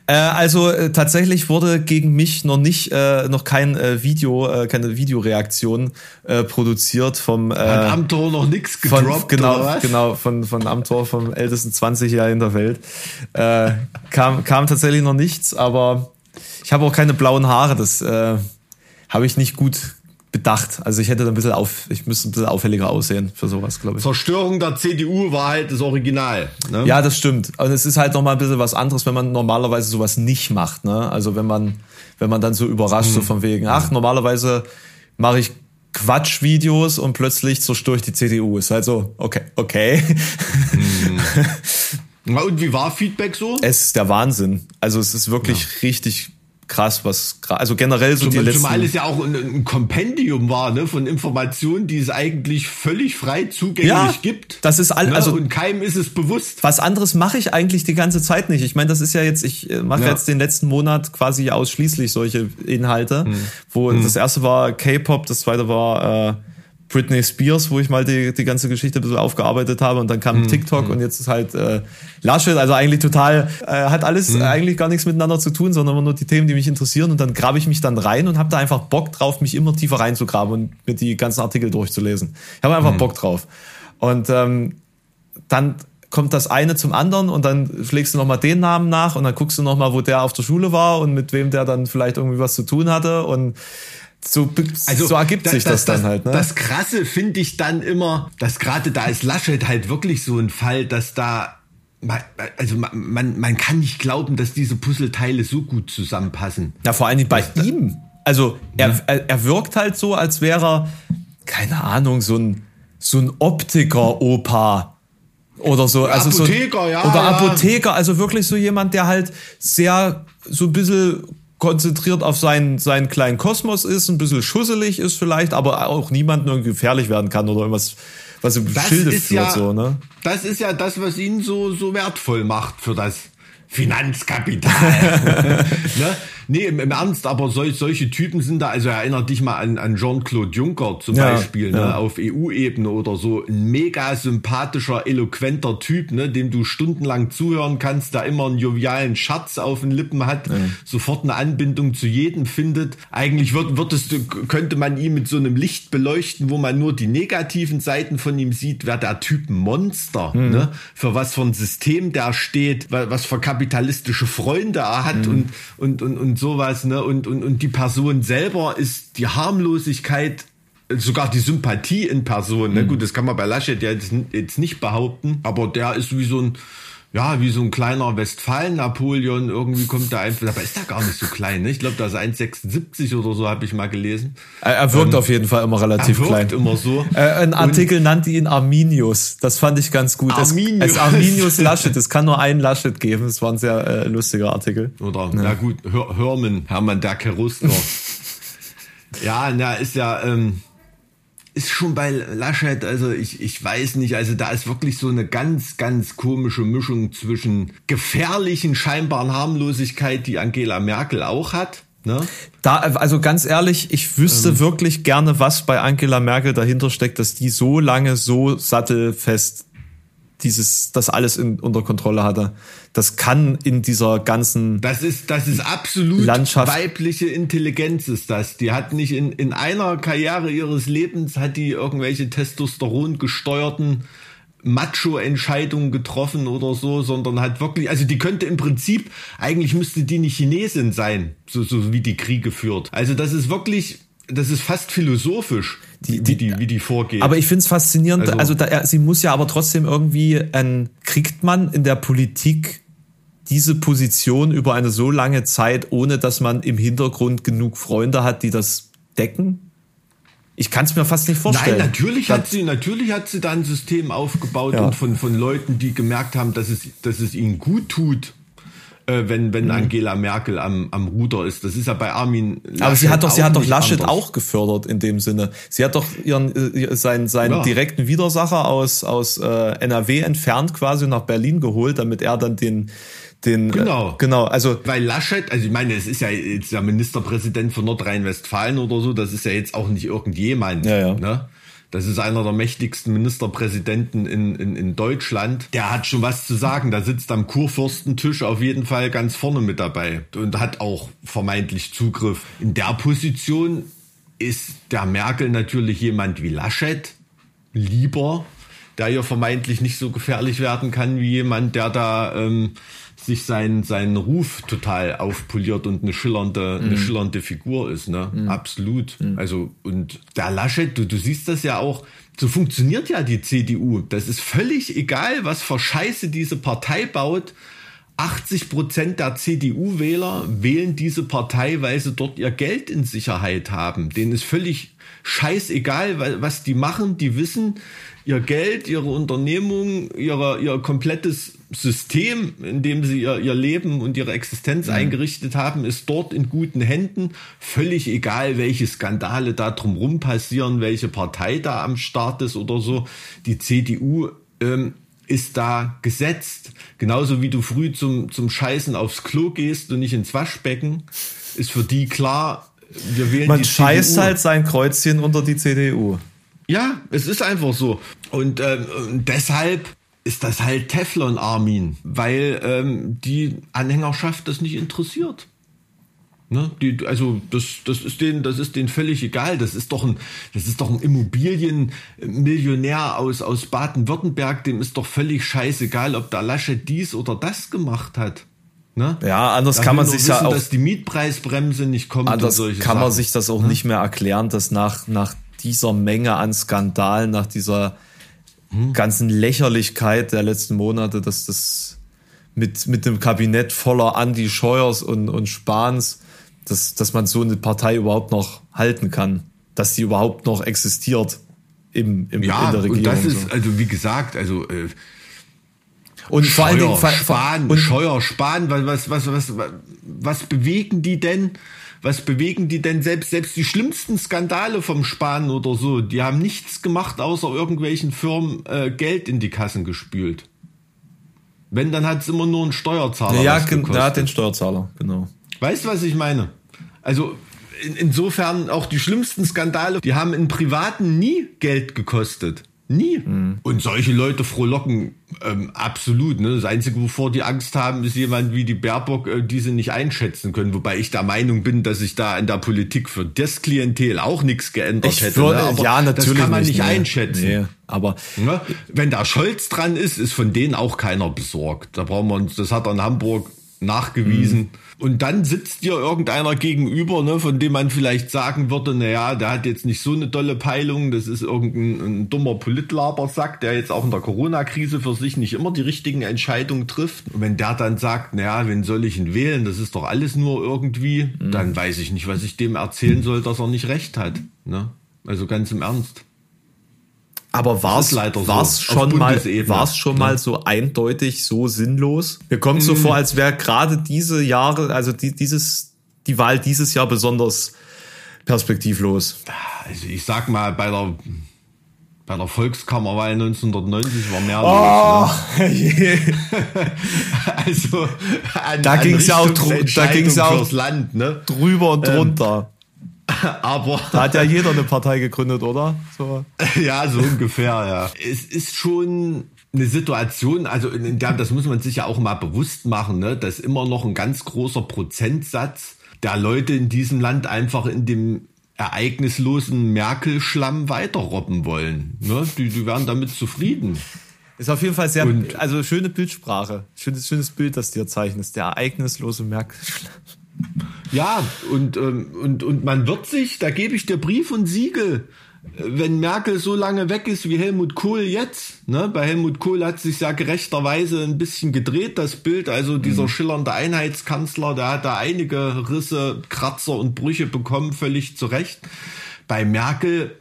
[0.08, 4.68] Äh, also äh, tatsächlich wurde gegen mich noch nicht, äh, noch kein äh, Video, äh,
[4.68, 5.92] keine Videoreaktion
[6.24, 9.82] äh, produziert vom äh, Hat Amtor noch nichts von, gedroppt genau, oder was?
[9.82, 12.80] genau, von, von Amtor, vom ältesten 20 Jahr in der Welt.
[13.34, 13.72] Äh,
[14.10, 16.12] kam, kam tatsächlich noch nichts, aber
[16.64, 18.38] ich habe auch keine blauen Haare, das äh,
[19.10, 19.96] habe ich nicht gut
[20.32, 20.86] bedacht.
[20.86, 23.82] Also ich hätte da ein bisschen auf, ich müsste ein bisschen auffälliger aussehen für sowas,
[23.82, 24.04] glaube ich.
[24.04, 26.50] Zerstörung der CDU war halt das Original.
[26.70, 26.84] Ne?
[26.86, 27.52] Ja, das stimmt.
[27.58, 30.52] Und es ist halt noch mal ein bisschen was anderes, wenn man normalerweise sowas nicht
[30.52, 30.86] macht.
[30.86, 31.12] Ne?
[31.12, 31.76] Also wenn man,
[32.20, 34.64] wenn man dann so überrascht, so von wegen, ach, normalerweise
[35.18, 35.52] mache ich
[35.94, 38.60] Quatschvideos und plötzlich zerstöre ich die CDU.
[38.60, 40.04] Ist halt so, okay, okay.
[42.26, 43.58] Na, Und wie war Feedback so?
[43.62, 44.68] es ist der Wahnsinn.
[44.80, 46.34] Also es ist wirklich richtig
[46.70, 48.62] krass, was also generell so zumal, die letzten.
[48.62, 53.16] Zumal es ja auch ein, ein Kompendium war ne, von Informationen, die es eigentlich völlig
[53.18, 54.64] frei zugänglich Ja, gibt.
[54.64, 56.64] das ist all- ne, also- und keinem ist es bewusst.
[56.64, 58.64] was anderes mache ich eigentlich die ganze Zeit nicht.
[58.64, 60.10] Ich meine, das ist ja jetzt, ich äh, mache Ja.
[60.10, 63.36] jetzt den letzten Monat quasi ausschließlich solche Inhalte, Mhm.
[63.72, 66.34] wo das erste war K-Pop, das zweite war äh,
[66.90, 70.18] Britney Spears, wo ich mal die, die ganze Geschichte ein bisschen aufgearbeitet habe und dann
[70.18, 70.22] Mhm.
[70.22, 71.82] kam TikTok und jetzt ist halt äh,
[72.24, 74.42] Laschet, also eigentlich total, äh, hat alles Mhm.
[74.42, 77.20] eigentlich gar nichts miteinander zu tun, sondern immer nur die Themen, die mich interessieren und
[77.20, 79.98] dann grabe ich mich dann rein und habe da einfach Bock drauf, mich immer tiefer
[80.00, 82.34] reinzugraben und mir die ganzen Artikel durchzulesen.
[82.58, 82.86] Ich habe Mhm.
[82.88, 83.48] einfach Bock drauf.
[84.00, 84.76] Und ähm,
[85.48, 85.76] dann
[86.10, 89.36] kommt das eine zum anderen und dann schlägst du nochmal den Namen nach und dann
[89.36, 92.18] guckst du nochmal, wo der auf der Schule war und mit wem der dann vielleicht
[92.18, 93.56] irgendwie was zu tun hatte und
[94.26, 96.26] so, be- so ergibt sich das, dann halt.
[96.26, 96.32] Ne?
[96.32, 100.38] Also, Das Krasse finde ich dann immer, dass gerade da ist Laschet halt wirklich so
[100.40, 101.56] ein Fall, dass da
[102.58, 106.72] also man, man, man kann nicht glauben, dass diese Puzzleteile so gut zusammenpassen.
[106.86, 107.98] ja, vor allen Dingen bei ihm.
[108.24, 110.90] Also er, er, er wirkt halt so, als wäre er,
[111.46, 112.64] keine Ahnung, so ein,
[113.00, 114.96] so ein Optiker-Opa.
[115.58, 117.30] Oder so, also so, Apotheker, ja, Oder ja.
[117.32, 121.24] Apotheker, also wirklich so jemand, der halt sehr, so ein bisschen
[121.60, 126.48] konzentriert auf seinen, seinen kleinen Kosmos ist, ein bisschen schusselig ist vielleicht, aber auch niemandem
[126.48, 127.96] irgendwie gefährlich werden kann oder irgendwas,
[128.42, 129.98] was im Das Schilde ist führt, ja, so, ne?
[130.24, 133.24] das ist ja das, was ihn so, so wertvoll macht für das
[133.68, 134.72] Finanzkapital.
[136.00, 136.18] ne?
[136.52, 139.78] Nee, im, im Ernst, aber sol, solche Typen sind da, also erinnert dich mal an,
[139.78, 141.78] an Jean-Claude Juncker zum Ja, Beispiel, ne?
[141.78, 141.96] ja.
[141.96, 143.46] auf EU-Ebene oder so.
[143.48, 146.28] Ein mega sympathischer, eloquenter Typ, ne?
[146.30, 150.50] dem du stundenlang zuhören kannst, der immer einen jovialen Schatz auf den Lippen hat,
[150.86, 152.98] sofort eine Anbindung zu jedem findet.
[153.12, 154.10] Eigentlich wird, wird es,
[154.48, 158.40] könnte man ihn mit so einem Licht beleuchten, wo man nur die negativen Seiten von
[158.40, 160.72] ihm sieht, wäre der Typ ein Monster, ne?
[160.96, 165.50] für was für ein System der steht, wa- was für kapitalistische Freunde er hat und,
[165.78, 166.84] und, und, und sowas.
[166.86, 167.04] Ne?
[167.04, 170.46] Und, und, und die Person selber ist die Harmlosigkeit
[170.90, 172.74] sogar die Sympathie in Person.
[172.74, 172.86] Ne?
[172.86, 176.26] Gut, das kann man bei Laschet ja jetzt, jetzt nicht behaupten, aber der ist wie
[176.26, 176.54] so ein,
[177.12, 179.50] ja, wie so ein kleiner Westfalen-Napoleon.
[179.50, 181.64] Irgendwie kommt da einfach, dabei ist er gar nicht so klein.
[181.64, 181.72] Ne?
[181.72, 184.36] Ich glaube, da ist 1,76 oder so, habe ich mal gelesen.
[184.62, 186.50] Er, wirkt auf jeden Fall immer Ähm, Er relativ wirkt klein.
[186.50, 187.04] immer so.
[187.16, 189.38] Äh, ein Artikel nannte ihn Arminius.
[189.42, 190.34] Das fand ich ganz gut.
[190.38, 190.92] Es- Arminius.
[190.92, 191.96] Es, Arminius Laschet.
[191.98, 193.26] Es kann nur einen Laschet geben.
[193.26, 194.92] Es war ein sehr äh, lustiger Artikel.
[195.00, 197.72] Oder, na gut, Hör, Hörmann, Hermann der Kerustner.
[199.24, 200.62] ja, na, ist ja, ähm,
[201.60, 205.28] ist schon bei Laschet, also ich, ich weiß nicht, also da ist wirklich so eine
[205.28, 212.22] ganz, ganz komische Mischung zwischen gefährlichen, scheinbaren Harmlosigkeit, die Angela Merkel auch hat, ne?
[212.62, 214.60] Da, also ganz ehrlich, ich wüsste Ähm.
[214.60, 219.66] wirklich gerne, was bei Angela Merkel dahinter steckt, dass die so lange so sattelfest
[220.42, 222.54] dieses, das alles in, unter Kontrolle hatte.
[222.94, 226.72] Das kann in dieser ganzen, Das ist, das ist absolut Landschaft.
[226.74, 228.58] weibliche Intelligenz ist das.
[228.58, 234.04] Die hat nicht in, in einer Karriere ihres Lebens hat die irgendwelche Testosteron gesteuerten
[234.64, 240.16] Macho-Entscheidungen getroffen oder so, sondern hat wirklich, also die könnte im Prinzip, eigentlich müsste die
[240.18, 242.90] eine Chinesin sein, so, so wie die Kriege führt.
[242.92, 247.22] Also das ist wirklich, das ist fast philosophisch, Die- wie, die- die, wie die vorgeht.
[247.22, 250.90] Aber ich finde es faszinierend, also, Also- da, sie muss ja aber trotzdem irgendwie, ein,
[251.04, 252.82] kriegt man in der Politik
[253.50, 258.44] diese Position über eine so lange Zeit, ohne dass man im Hintergrund genug Freunde hat,
[258.44, 259.72] die das decken?
[260.56, 261.78] Ich kann es mir fast nicht vorstellen.
[261.78, 264.86] Nein, natürlich hat sie, natürlich hat sie da ein System aufgebaut Ja.
[264.86, 268.34] und von, von Leuten, die gemerkt haben, dass es, dass es ihnen gut tut,
[269.10, 269.54] äh, wenn, Mhm.
[269.54, 271.64] wenn Angela Merkel am, am Ruder ist.
[271.64, 274.10] Das ist ja bei Armin Laschet Aber sie hat doch, sie hat doch Laschet anders.
[274.10, 275.50] auch gefördert in dem Sinne.
[275.70, 277.64] Sie hat doch ihren, äh, seinen, seinen Ja.
[277.64, 279.46] direkten Widersacher aus, aus äh,
[279.80, 282.92] NRW entfernt quasi nach Berlin geholt, damit er dann den,
[283.46, 284.12] den Genau.
[284.12, 287.86] Äh, genau, also Weil Laschet, also ich meine, es ist ja jetzt der Ministerpräsident von
[287.86, 290.86] Nordrhein-Westfalen oder so, das ist ja jetzt auch nicht irgendjemand.
[290.86, 291.14] Ja, ja.
[291.16, 291.50] Ne?
[291.92, 295.70] Das ist einer der mächtigsten Ministerpräsidenten in, in, in Deutschland.
[295.74, 296.92] Der hat schon was zu sagen.
[296.92, 301.94] Da sitzt am Kurfürstentisch auf jeden Fall ganz vorne mit dabei und hat auch vermeintlich
[301.94, 302.42] Zugriff.
[302.60, 303.86] In der Position
[304.38, 307.14] ist der Merkel natürlich jemand wie Laschet
[307.74, 308.46] lieber,
[309.00, 312.74] der ja vermeintlich nicht so gefährlich werden kann wie jemand, der da ähm,
[313.26, 318.32] sich seinen seinen Ruf total aufpoliert und eine schillernde eine schillernde Figur ist, ne?
[318.48, 319.18] Absolut.
[319.36, 322.06] Also und der Laschet, du, du siehst das ja auch.
[322.40, 324.00] So funktioniert ja die CDU.
[324.00, 327.54] Das ist völlig egal, was für Scheiße diese Partei baut.
[328.20, 334.10] 80 Prozent der CDU-Wähler wählen diese Partei, weil sie dort ihr Geld in Sicherheit haben.
[334.10, 334.92] Denen ist völlig
[335.24, 337.18] scheißegal, was die machen.
[337.18, 337.76] Die wissen,
[338.26, 344.18] ihr Geld, ihre Unternehmung, ihre, ihr komplettes System, in dem sie ihr, ihr Leben und
[344.18, 344.94] ihre Existenz mhm.
[344.94, 347.32] eingerichtet haben, ist dort in guten Händen.
[347.60, 353.08] Völlig egal, welche Skandale da drumherum passieren, welche Partei da am Start ist oder so.
[353.46, 354.30] Die CDU
[354.62, 354.96] ähm,
[355.28, 356.72] ist da gesetzt.
[356.98, 361.04] Genauso wie du früh zum, zum Scheißen aufs Klo gehst und nicht ins Waschbecken,
[361.56, 362.68] ist für die klar,
[363.14, 364.22] wir wählen Man die scheißt CDU.
[364.24, 366.18] halt sein Kreuzchen unter die CDU.
[366.68, 368.02] Ja, es ist einfach so.
[368.32, 368.86] Und ähm,
[369.26, 369.88] deshalb
[370.30, 375.48] ist das halt Teflon Armin, weil ähm, die Anhängerschaft das nicht interessiert.
[376.50, 376.70] Ne?
[376.84, 379.58] Die, also das, das ist denen, das ist denen völlig egal.
[379.58, 380.18] Das ist doch ein,
[380.54, 384.64] das ist doch ein Immobilienmillionär aus aus Baden-Württemberg.
[384.66, 388.46] Dem ist doch völlig scheißegal, ob der Lasche dies oder das gemacht hat.
[388.94, 389.18] Ne?
[389.24, 392.30] Ja, anders da kann man sich ja auch, dass die Mietpreisbremse nicht kommt.
[392.30, 393.00] Anders kann Sachen.
[393.00, 393.70] man sich das auch ne?
[393.70, 397.98] nicht mehr erklären, dass nach nach dieser Menge an Skandalen, nach dieser
[398.70, 398.94] hm.
[398.94, 402.00] ganzen Lächerlichkeit der letzten Monate, dass das
[402.56, 406.20] mit mit dem Kabinett voller Andy Scheuers und und Spahns
[406.70, 409.44] dass, dass man so eine Partei überhaupt noch halten kann,
[409.76, 411.40] dass die überhaupt noch existiert
[411.92, 412.98] im, im, ja, in der Regierung.
[412.98, 413.54] Und das ist, so.
[413.54, 414.90] also wie gesagt, also äh,
[416.30, 419.54] und Scheuer, vor allen Dingen Spahn, und Scheuer, Spahn, was, was, was, was,
[420.04, 421.52] was bewegen die denn?
[422.02, 426.00] Was bewegen die denn selbst, selbst die schlimmsten Skandale vom Spahn oder so?
[426.02, 430.50] Die haben nichts gemacht, außer irgendwelchen Firmen äh, Geld in die Kassen gespült.
[431.72, 433.42] Wenn, dann hat es immer nur ein Steuerzahler.
[433.42, 435.28] Ja, der hat den Steuerzahler, genau.
[435.60, 436.50] Weißt du, was ich meine?
[437.02, 437.36] Also
[437.84, 442.64] in, insofern auch die schlimmsten Skandale, die haben in Privaten nie Geld gekostet.
[442.92, 443.20] Nie.
[443.20, 443.60] Mhm.
[443.62, 445.14] Und solche Leute frohlocken
[445.46, 446.40] ähm, absolut.
[446.40, 446.56] Ne?
[446.56, 449.92] Das Einzige, wovor die Angst haben, ist jemand wie die Baerbock, äh, die sie nicht
[449.92, 450.74] einschätzen können.
[450.74, 454.42] Wobei ich der Meinung bin, dass sich da in der Politik für das Klientel auch
[454.42, 455.36] nichts geändert ich hätte.
[455.36, 455.64] Würde, ne?
[455.66, 456.32] Aber ja, natürlich.
[456.32, 457.48] Das kann man nicht, nicht einschätzen.
[457.48, 458.60] Nee, aber ne?
[458.88, 461.96] wenn da Scholz dran ist, ist von denen auch keiner besorgt.
[461.96, 464.60] Da brauchen wir uns, das hat er in Hamburg nachgewiesen.
[464.60, 464.70] Mhm.
[465.00, 469.36] Und dann sitzt dir irgendeiner gegenüber, ne, von dem man vielleicht sagen würde, na ja,
[469.36, 473.76] der hat jetzt nicht so eine tolle Peilung, das ist irgendein ein dummer Politlabersack, der
[473.76, 477.34] jetzt auch in der Corona-Krise für sich nicht immer die richtigen Entscheidungen trifft.
[477.34, 480.04] Und wenn der dann sagt, na ja, wen soll ich ihn wählen, das ist doch
[480.04, 481.52] alles nur irgendwie, mhm.
[481.52, 484.34] dann weiß ich nicht, was ich dem erzählen soll, dass er nicht recht hat.
[484.66, 484.90] Ne?
[485.26, 486.26] Also ganz im Ernst.
[487.52, 490.20] Aber war es war's so, schon mal war's schon ja.
[490.20, 492.40] mal so eindeutig so sinnlos?
[492.50, 492.98] Mir kommt so mhm.
[492.98, 495.90] vor, als wäre gerade diese Jahre, also die, dieses
[496.28, 497.74] die Wahl dieses Jahr besonders
[498.46, 499.38] perspektivlos.
[499.88, 501.16] Also ich sag mal bei der
[502.26, 505.28] bei der Volkskammerwahl 1990 war mehr oh,
[505.58, 505.98] los.
[505.98, 506.36] Ne?
[507.66, 508.08] also
[508.54, 509.50] an, da ging es ja auch
[509.96, 511.42] da ging's ja auch Land, ne?
[511.48, 512.70] drüber und ähm, drunter.
[512.72, 512.79] Ähm,
[513.62, 514.02] Aber.
[514.12, 515.96] Da hat ja jeder eine Partei gegründet, oder?
[516.18, 516.46] So.
[516.82, 518.12] Ja, so ungefähr, ja.
[518.30, 522.36] Es ist schon eine Situation, also in der, das muss man sich ja auch mal
[522.36, 527.48] bewusst machen, ne, dass immer noch ein ganz großer Prozentsatz der Leute in diesem Land
[527.48, 532.18] einfach in dem ereignislosen Merkel-Schlamm weiterrobben wollen.
[532.22, 532.48] Ne?
[532.58, 533.98] Die, die werden damit zufrieden.
[534.58, 536.86] Ist auf jeden Fall sehr, und, also schöne Bildsprache.
[536.96, 538.56] Schönes, schönes Bild, das dir zeichnest.
[538.56, 540.12] Der ereignislose Merkel-Schlamm.
[541.12, 545.28] Ja, und, ähm, und, und man wird sich, da gebe ich dir Brief und Siegel,
[545.78, 549.10] wenn Merkel so lange weg ist wie Helmut Kohl jetzt, ne?
[549.10, 553.28] bei Helmut Kohl hat sich ja gerechterweise ein bisschen gedreht, das Bild, also dieser mhm.
[553.28, 558.80] schillernde Einheitskanzler, der hat da einige Risse, Kratzer und Brüche bekommen, völlig zu Recht.
[559.48, 560.36] Bei Merkel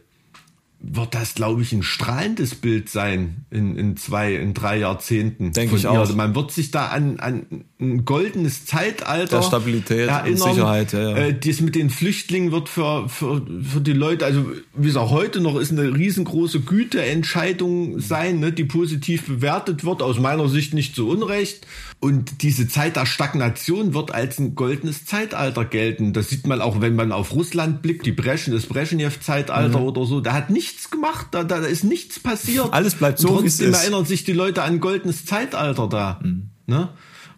[0.81, 5.53] wird das, glaube ich, ein strahlendes Bild sein in, in zwei, in drei Jahrzehnten.
[5.53, 5.99] Denke ich auch.
[5.99, 10.33] Also man wird sich da an, an ein goldenes Zeitalter der Stabilität erinnern.
[10.33, 10.93] und Sicherheit.
[10.93, 11.17] Ja, ja.
[11.17, 15.13] Äh, das mit den Flüchtlingen wird für, für, für die Leute, also wie es auch
[15.13, 20.75] heute noch ist, eine riesengroße Güteentscheidung sein, ne, die positiv bewertet wird, aus meiner Sicht
[20.75, 21.69] nicht zu Unrecht.
[22.01, 26.13] Und diese Zeit der Stagnation wird als ein goldenes Zeitalter gelten.
[26.13, 29.87] Das sieht man auch, wenn man auf Russland blickt, die Breschen, das Brezhnev-Zeitalter mhm.
[29.87, 30.21] oder so.
[30.21, 32.73] Da hat nichts gemacht, da, da ist nichts passiert.
[32.73, 33.81] Alles bleibt so, wie es ist.
[33.81, 36.19] erinnern sich die Leute an ein goldenes Zeitalter da.
[36.25, 36.51] Mhm.
[36.67, 36.89] Ne?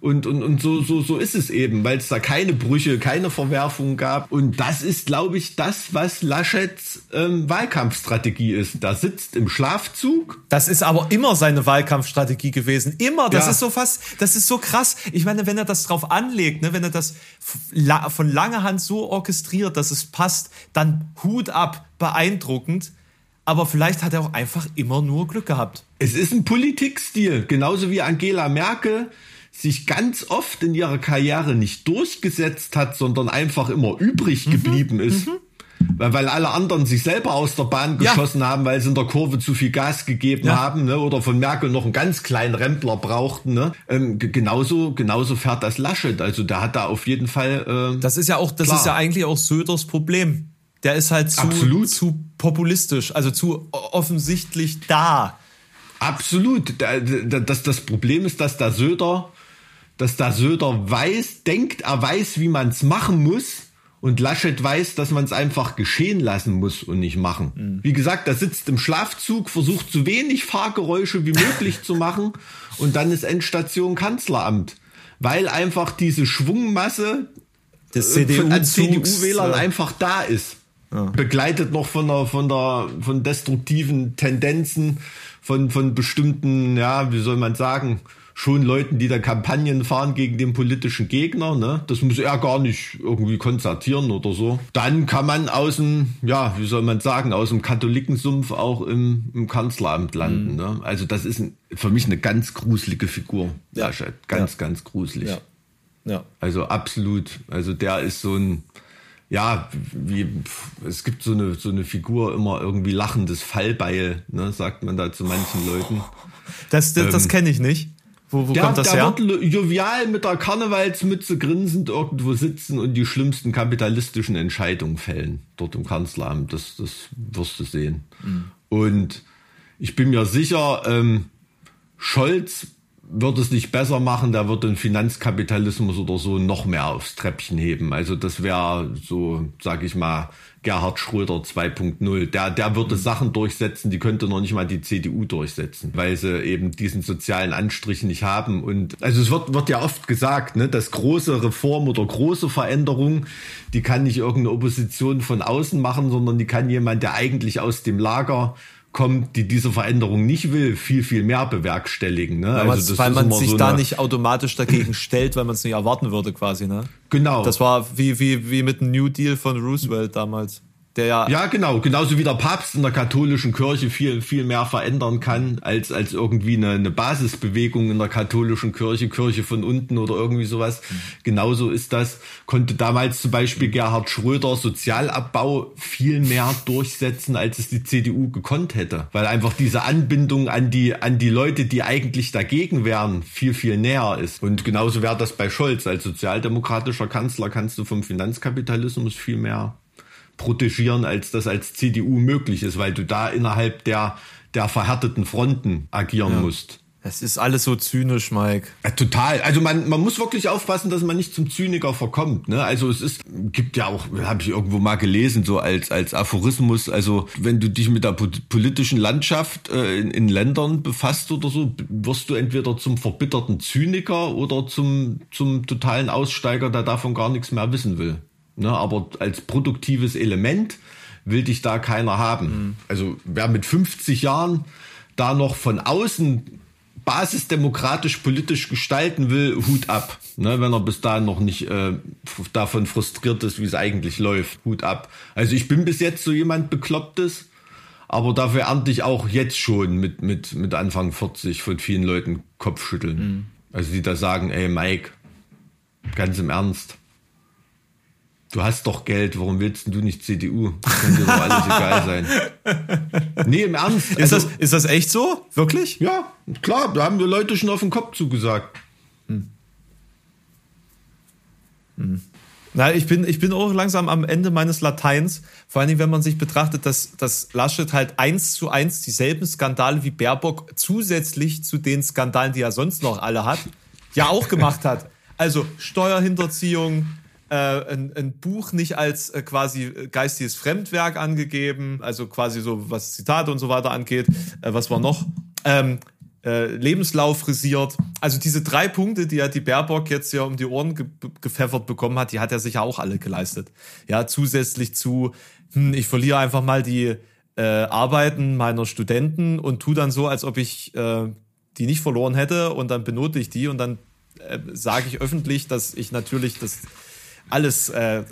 [0.00, 3.28] Und, und, und so, so, so ist es eben, weil es da keine Brüche, keine
[3.28, 4.32] Verwerfungen gab.
[4.32, 8.82] Und das ist, glaube ich, das, was Laschets ähm, Wahlkampfstrategie ist.
[8.82, 10.42] Da sitzt im Schlafzug.
[10.48, 12.94] Das ist aber immer seine Wahlkampfstrategie gewesen.
[12.96, 13.28] Immer.
[13.28, 13.50] Das ja.
[13.50, 14.96] ist so fast, das ist so krass.
[15.12, 17.16] Ich meine, wenn er das drauf anlegt, ne, wenn er das
[18.08, 22.92] von langer Hand so orchestriert, dass es passt, dann Hut ab, beeindruckend.
[23.44, 25.84] Aber vielleicht hat er auch einfach immer nur Glück gehabt.
[25.98, 29.10] Es ist ein Politikstil, genauso wie Angela Merkel
[29.60, 35.02] sich ganz oft in ihrer Karriere nicht durchgesetzt hat, sondern einfach immer übrig geblieben mhm.
[35.02, 35.26] ist.
[35.26, 35.38] Mhm.
[35.96, 38.48] Weil, weil alle anderen sich selber aus der Bahn geschossen ja.
[38.48, 40.56] haben, weil sie in der Kurve zu viel Gas gegeben ja.
[40.56, 40.98] haben, ne?
[40.98, 43.54] oder von Merkel noch einen ganz kleinen Rempler brauchten.
[43.54, 43.72] Ne?
[43.88, 46.20] Ähm, genauso, genauso fährt das Laschet.
[46.20, 47.94] Also der hat da auf jeden Fall.
[47.96, 48.78] Äh, das ist ja auch, das klar.
[48.78, 50.50] ist ja eigentlich auch Söders Problem.
[50.82, 51.88] Der ist halt zu, Absolut.
[51.88, 55.38] zu populistisch, also zu offensichtlich da.
[55.98, 56.74] Absolut.
[56.78, 59.30] Das, das Problem ist, dass der Söder,
[60.00, 63.64] dass der Söder weiß, denkt, er weiß, wie man es machen muss
[64.00, 67.52] und Laschet weiß, dass man es einfach geschehen lassen muss und nicht machen.
[67.54, 67.80] Mhm.
[67.82, 72.32] Wie gesagt, er sitzt im Schlafzug, versucht so wenig Fahrgeräusche wie möglich zu machen
[72.78, 74.76] und dann ist Endstation Kanzleramt.
[75.18, 77.28] Weil einfach diese Schwungmasse
[77.94, 79.56] des CDU an CDU-Wählern ja.
[79.56, 80.56] einfach da ist.
[80.94, 81.04] Ja.
[81.04, 84.96] Begleitet noch von der, von der, von destruktiven Tendenzen,
[85.42, 88.00] von, von bestimmten, ja, wie soll man sagen,
[88.40, 91.56] schon Leuten, die da Kampagnen fahren gegen den politischen Gegner.
[91.56, 91.84] Ne?
[91.88, 94.58] Das muss er gar nicht irgendwie konzertieren oder so.
[94.72, 99.24] Dann kann man aus dem, ja, wie soll man sagen, aus dem Katholikensumpf auch im,
[99.34, 100.52] im Kanzleramt landen.
[100.52, 100.56] Mhm.
[100.56, 100.80] Ne?
[100.84, 103.50] Also das ist ein, für mich eine ganz gruselige Figur.
[103.72, 103.90] Ja.
[104.26, 104.56] Ganz, ja.
[104.56, 105.28] ganz gruselig.
[105.28, 105.38] Ja.
[106.06, 106.24] ja.
[106.40, 107.40] Also absolut.
[107.50, 108.62] Also der ist so ein,
[109.28, 110.26] ja, wie,
[110.88, 115.12] es gibt so eine, so eine Figur immer irgendwie lachendes Fallbeil, ne, sagt man da
[115.12, 116.00] zu manchen Leuten.
[116.70, 117.90] Das, das, das ähm, kenne ich nicht.
[118.30, 119.14] Wo, wo der, kommt das der her?
[119.18, 125.74] wird jovial mit der Karnevalsmütze grinsend irgendwo sitzen und die schlimmsten kapitalistischen Entscheidungen fällen dort
[125.74, 126.52] im Kanzleramt.
[126.52, 128.04] Das, das wirst du sehen.
[128.22, 128.44] Mhm.
[128.68, 129.22] Und
[129.80, 131.26] ich bin mir sicher, ähm,
[131.98, 132.68] Scholz
[133.12, 137.58] wird es nicht besser machen, der wird den Finanzkapitalismus oder so noch mehr aufs Treppchen
[137.58, 137.92] heben.
[137.92, 140.30] Also das wäre so, sag ich mal,
[140.62, 142.30] Gerhard Schröder 2.0.
[142.30, 146.42] Der, der würde Sachen durchsetzen, die könnte noch nicht mal die CDU durchsetzen, weil sie
[146.42, 148.62] eben diesen sozialen Anstrich nicht haben.
[148.62, 153.24] Und also es wird, wird ja oft gesagt, ne, dass große Reform oder große Veränderung,
[153.72, 157.82] die kann nicht irgendeine Opposition von außen machen, sondern die kann jemand, der eigentlich aus
[157.82, 158.54] dem Lager
[158.92, 162.40] kommt, die diese Veränderung nicht will, viel, viel mehr bewerkstelligen.
[162.40, 162.48] Ne?
[162.48, 165.74] Weil, also weil man sich so da nicht automatisch dagegen stellt, weil man es nicht
[165.74, 166.66] erwarten würde quasi.
[166.66, 166.84] Ne?
[167.08, 167.44] Genau.
[167.44, 170.62] Das war wie, wie, wie mit dem New Deal von Roosevelt damals
[170.96, 171.28] der ja.
[171.28, 171.80] Ja, genau.
[171.80, 176.12] Genauso wie der Papst in der katholischen Kirche viel, viel mehr verändern kann, als, als
[176.12, 180.82] irgendwie eine, eine Basisbewegung in der katholischen Kirche, Kirche von unten oder irgendwie sowas.
[180.88, 180.96] Mhm.
[181.22, 182.18] Genauso ist das.
[182.46, 188.74] Konnte damals zum Beispiel Gerhard Schröder Sozialabbau viel mehr durchsetzen, als es die CDU gekonnt
[188.74, 189.06] hätte.
[189.12, 193.76] Weil einfach diese Anbindung an die, an die Leute, die eigentlich dagegen wären, viel, viel
[193.76, 194.42] näher ist.
[194.42, 195.86] Und genauso wäre das bei Scholz.
[195.86, 199.76] Als sozialdemokratischer Kanzler kannst du vom Finanzkapitalismus viel mehr
[200.40, 204.16] protegieren, als das als CDU möglich ist, weil du da innerhalb der,
[204.54, 206.40] der verhärteten Fronten agieren ja.
[206.40, 206.80] musst.
[207.02, 208.68] Es ist alles so zynisch, Mike.
[208.84, 209.40] Ja, total.
[209.42, 212.48] Also man, man muss wirklich aufpassen, dass man nicht zum Zyniker verkommt.
[212.48, 212.62] Ne?
[212.62, 213.22] Also es ist,
[213.52, 217.70] gibt ja auch, habe ich irgendwo mal gelesen, so als, als Aphorismus, also wenn du
[217.70, 222.76] dich mit der politischen Landschaft äh, in, in Ländern befasst oder so, wirst du entweder
[222.76, 228.18] zum verbitterten Zyniker oder zum, zum totalen Aussteiger, der davon gar nichts mehr wissen will.
[228.60, 230.76] Ne, aber als produktives Element
[231.24, 232.46] will dich da keiner haben.
[232.46, 232.76] Mhm.
[232.88, 234.66] Also wer mit 50 Jahren
[235.16, 236.60] da noch von außen
[237.06, 240.18] basisdemokratisch politisch gestalten will, Hut ab.
[240.36, 241.94] Ne, wenn er bis dahin noch nicht äh,
[242.52, 245.08] davon frustriert ist, wie es eigentlich läuft, Hut ab.
[245.34, 247.46] Also ich bin bis jetzt so jemand Beklopptes,
[248.08, 252.42] aber dafür ernte ich auch jetzt schon mit, mit, mit Anfang 40 von vielen Leuten
[252.58, 253.16] Kopfschütteln.
[253.16, 253.44] Mhm.
[253.72, 255.12] Also die da sagen, ey Mike,
[256.14, 256.98] ganz im Ernst,
[258.52, 260.72] Du hast doch Geld, warum willst du nicht CDU?
[260.82, 263.46] Das kann dir doch alles egal sein.
[263.46, 264.18] Nee, im Ernst.
[264.18, 265.46] Also, ist, das, ist das echt so?
[265.54, 266.00] Wirklich?
[266.00, 268.76] Ja, klar, da haben wir Leute schon auf den Kopf zugesagt.
[269.28, 269.48] Hm.
[271.96, 272.20] Hm.
[272.72, 275.42] Na, ich bin, ich bin auch langsam am Ende meines Lateins.
[275.68, 279.46] Vor allen Dingen, wenn man sich betrachtet, dass, dass Laschet halt eins zu eins dieselben
[279.46, 283.60] Skandale wie Baerbock zusätzlich zu den Skandalen, die er sonst noch alle hat,
[284.14, 285.08] ja auch gemacht hat.
[285.36, 287.06] Also Steuerhinterziehung,
[287.50, 293.12] äh, ein, ein Buch nicht als äh, quasi geistiges Fremdwerk angegeben, also quasi so was
[293.14, 294.26] Zitate und so weiter angeht.
[294.62, 295.26] Äh, was war noch?
[295.64, 295.98] Ähm,
[296.44, 297.96] äh, Lebenslauf frisiert.
[298.20, 301.06] Also diese drei Punkte, die ja die Baerbock jetzt ja um die Ohren ge
[301.40, 303.70] gepfeffert bekommen hat, die hat er sich ja auch alle geleistet.
[304.08, 305.32] Ja, zusätzlich zu,
[305.72, 307.16] hm, ich verliere einfach mal die
[307.56, 311.28] äh, Arbeiten meiner Studenten und tu dann so, als ob ich äh,
[311.76, 313.98] die nicht verloren hätte und dann benote ich die und dann
[314.38, 316.78] äh, sage ich öffentlich, dass ich natürlich das
[317.50, 318.22] alles äh,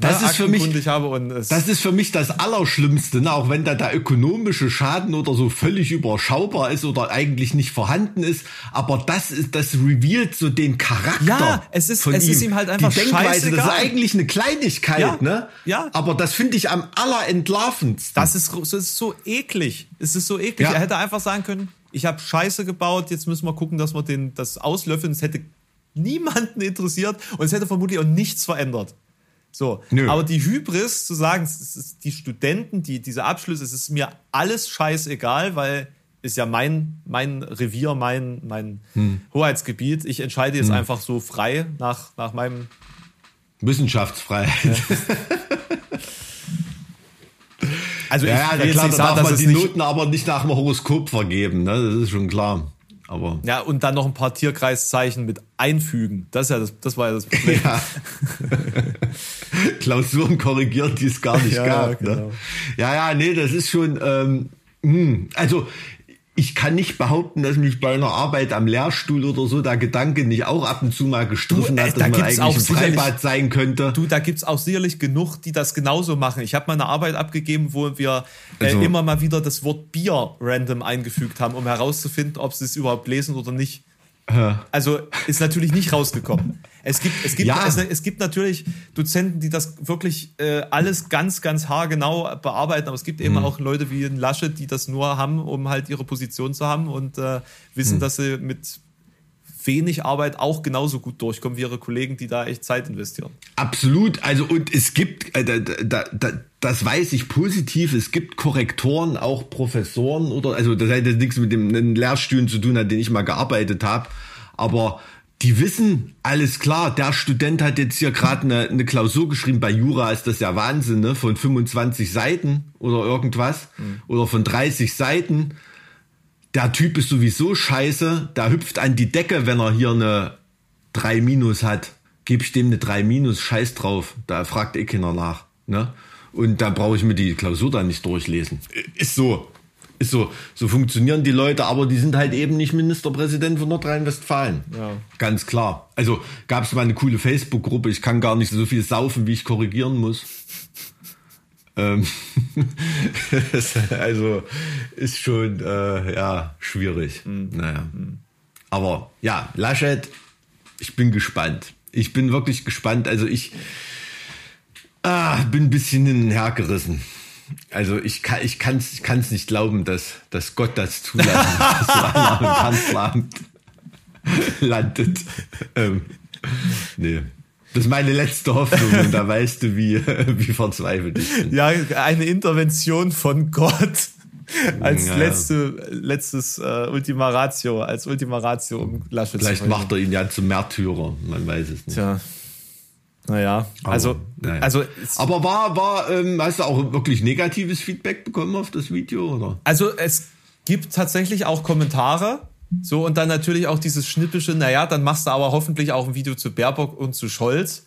[0.00, 3.32] das ist für mich, habe und das ist für mich das Allerschlimmste, ne?
[3.32, 8.22] auch wenn da der ökonomische Schaden oder so völlig überschaubar ist oder eigentlich nicht vorhanden
[8.22, 11.26] ist, aber das ist, das revealt so den Charakter.
[11.26, 12.30] Ja, es ist, es ihm.
[12.30, 15.48] ist ihm halt einfach Die Denkweise, das ist eigentlich eine Kleinigkeit, ja, ne?
[15.64, 15.88] Ja.
[15.92, 18.14] Aber das finde ich am allerentlarvendsten.
[18.14, 19.88] Das ist, das ist so eklig.
[19.98, 20.68] Es ist so eklig.
[20.68, 20.72] Ja.
[20.72, 24.02] Er hätte einfach sagen können, ich habe Scheiße gebaut, jetzt müssen wir gucken, dass wir
[24.02, 25.12] den, das auslöffeln.
[25.12, 25.40] Es hätte
[25.96, 28.94] niemanden interessiert und es hätte vermutlich auch nichts verändert.
[29.50, 30.08] So, Nö.
[30.10, 31.48] aber die Hybris zu sagen,
[32.04, 35.88] die Studenten, die diese Abschlüsse, es ist mir alles scheißegal, weil
[36.20, 39.22] ist ja mein mein Revier, mein mein hm.
[39.32, 40.04] Hoheitsgebiet.
[40.04, 40.74] Ich entscheide jetzt hm.
[40.74, 42.66] einfach so frei nach nach meinem
[43.60, 44.64] Wissenschaftsfreiheit.
[44.64, 44.74] Ja.
[48.10, 51.08] also ja, ich ja, klar, da darf man die Noten aber nicht nach dem Horoskop
[51.08, 51.92] vergeben, ne?
[51.92, 52.72] Das ist schon klar.
[53.08, 56.26] Aber ja, und dann noch ein paar Tierkreiszeichen mit einfügen.
[56.32, 57.60] Das, ist ja das, das war ja das Problem.
[57.62, 57.80] Ja.
[59.80, 62.00] Klausuren korrigiert, die es gar nicht ja, gab.
[62.00, 62.08] Ne?
[62.08, 62.26] Genau.
[62.26, 62.32] Ne?
[62.76, 64.00] Ja, ja, nee, das ist schon.
[64.02, 64.50] Ähm,
[64.82, 64.92] mh.
[64.92, 65.68] Hm, also
[66.38, 70.24] ich kann nicht behaupten, dass mich bei einer Arbeit am Lehrstuhl oder so der Gedanke
[70.24, 73.20] nicht auch ab und zu mal gestriffen hat, dass da man eigentlich auch ein Freibad
[73.20, 73.92] sein könnte.
[73.92, 76.42] Du, da gibt's auch sicherlich genug, die das genauso machen.
[76.42, 78.24] Ich habe mal eine Arbeit abgegeben, wo wir
[78.60, 82.66] äh, also, immer mal wieder das Wort Bier random eingefügt haben, um herauszufinden, ob sie
[82.66, 83.84] es überhaupt lesen oder nicht.
[84.72, 86.58] Also ist natürlich nicht rausgekommen.
[86.86, 87.66] Es gibt, es gibt, ja.
[87.66, 88.64] es, es, gibt natürlich
[88.94, 93.44] Dozenten, die das wirklich äh, alles ganz, ganz haargenau bearbeiten, aber es gibt eben mhm.
[93.44, 96.86] auch Leute wie ein Laschet, die das nur haben, um halt ihre Position zu haben
[96.86, 97.40] und äh,
[97.74, 98.00] wissen, mhm.
[98.00, 98.78] dass sie mit
[99.64, 103.32] wenig Arbeit auch genauso gut durchkommen wie ihre Kollegen, die da echt Zeit investieren.
[103.56, 104.22] Absolut.
[104.22, 109.50] Also und es gibt, äh, da, da, das weiß ich positiv, es gibt Korrektoren, auch
[109.50, 113.10] Professoren oder, also das hat jetzt nichts mit dem Lehrstühlen zu tun, an denen ich
[113.10, 114.06] mal gearbeitet habe,
[114.56, 115.00] aber
[115.42, 119.70] die wissen, alles klar, der Student hat jetzt hier gerade eine, eine Klausur geschrieben, bei
[119.70, 121.14] Jura ist das ja Wahnsinn, ne?
[121.14, 124.00] von 25 Seiten oder irgendwas mhm.
[124.08, 125.54] oder von 30 Seiten.
[126.54, 130.38] Der Typ ist sowieso scheiße, der hüpft an die Decke, wenn er hier eine
[130.94, 131.92] 3 Minus hat.
[132.24, 135.44] Gib ich dem eine 3 Minus, scheiß drauf, da fragt eh keiner nach.
[135.66, 135.92] Ne?
[136.32, 138.60] Und da brauche ich mir die Klausur dann nicht durchlesen.
[138.94, 139.52] Ist so.
[139.98, 144.64] Ist so, so funktionieren die Leute, aber die sind halt eben nicht Ministerpräsident von Nordrhein-Westfalen.
[144.76, 144.92] Ja.
[145.18, 145.90] Ganz klar.
[145.96, 149.32] Also gab es mal eine coole Facebook-Gruppe, ich kann gar nicht so viel saufen, wie
[149.32, 150.24] ich korrigieren muss.
[151.76, 152.06] Ähm
[153.90, 154.42] also
[154.96, 157.24] ist schon äh, ja schwierig.
[157.24, 157.50] Mhm.
[157.52, 157.86] Naja.
[157.92, 158.18] Mhm.
[158.70, 160.08] Aber ja, Laschet,
[160.78, 161.74] ich bin gespannt.
[161.92, 163.08] Ich bin wirklich gespannt.
[163.08, 163.52] Also ich
[165.02, 167.00] ah, bin ein bisschen hin und her gerissen.
[167.70, 171.86] Also ich kann ich kann's ich kann's nicht glauben, dass dass Gott das zulassen, dass
[171.86, 173.34] so einer im Kanzleramt
[174.60, 175.20] landet.
[175.74, 176.02] Ähm,
[176.96, 177.22] nee.
[177.74, 180.00] Das ist meine letzte Hoffnung und da weißt du, wie,
[180.38, 181.54] wie verzweifelt ich bin.
[181.54, 184.08] Ja, eine Intervention von Gott
[184.80, 185.16] als ja.
[185.16, 190.28] letzte, letztes äh, Ultima Ratio, als Ultima Ratio, um Laschet Vielleicht macht er ihn ja
[190.28, 191.94] zum Märtyrer, man weiß es nicht.
[191.94, 192.20] Tja.
[193.28, 194.60] Naja, also, aber, naja.
[194.60, 194.84] also.
[195.16, 199.60] Aber war, war, ähm, hast du auch wirklich negatives Feedback bekommen auf das Video, oder?
[199.64, 200.28] Also, es
[200.64, 202.48] gibt tatsächlich auch Kommentare.
[202.82, 206.14] So, und dann natürlich auch dieses schnippische, naja, dann machst du aber hoffentlich auch ein
[206.14, 207.86] Video zu Baerbock und zu Scholz.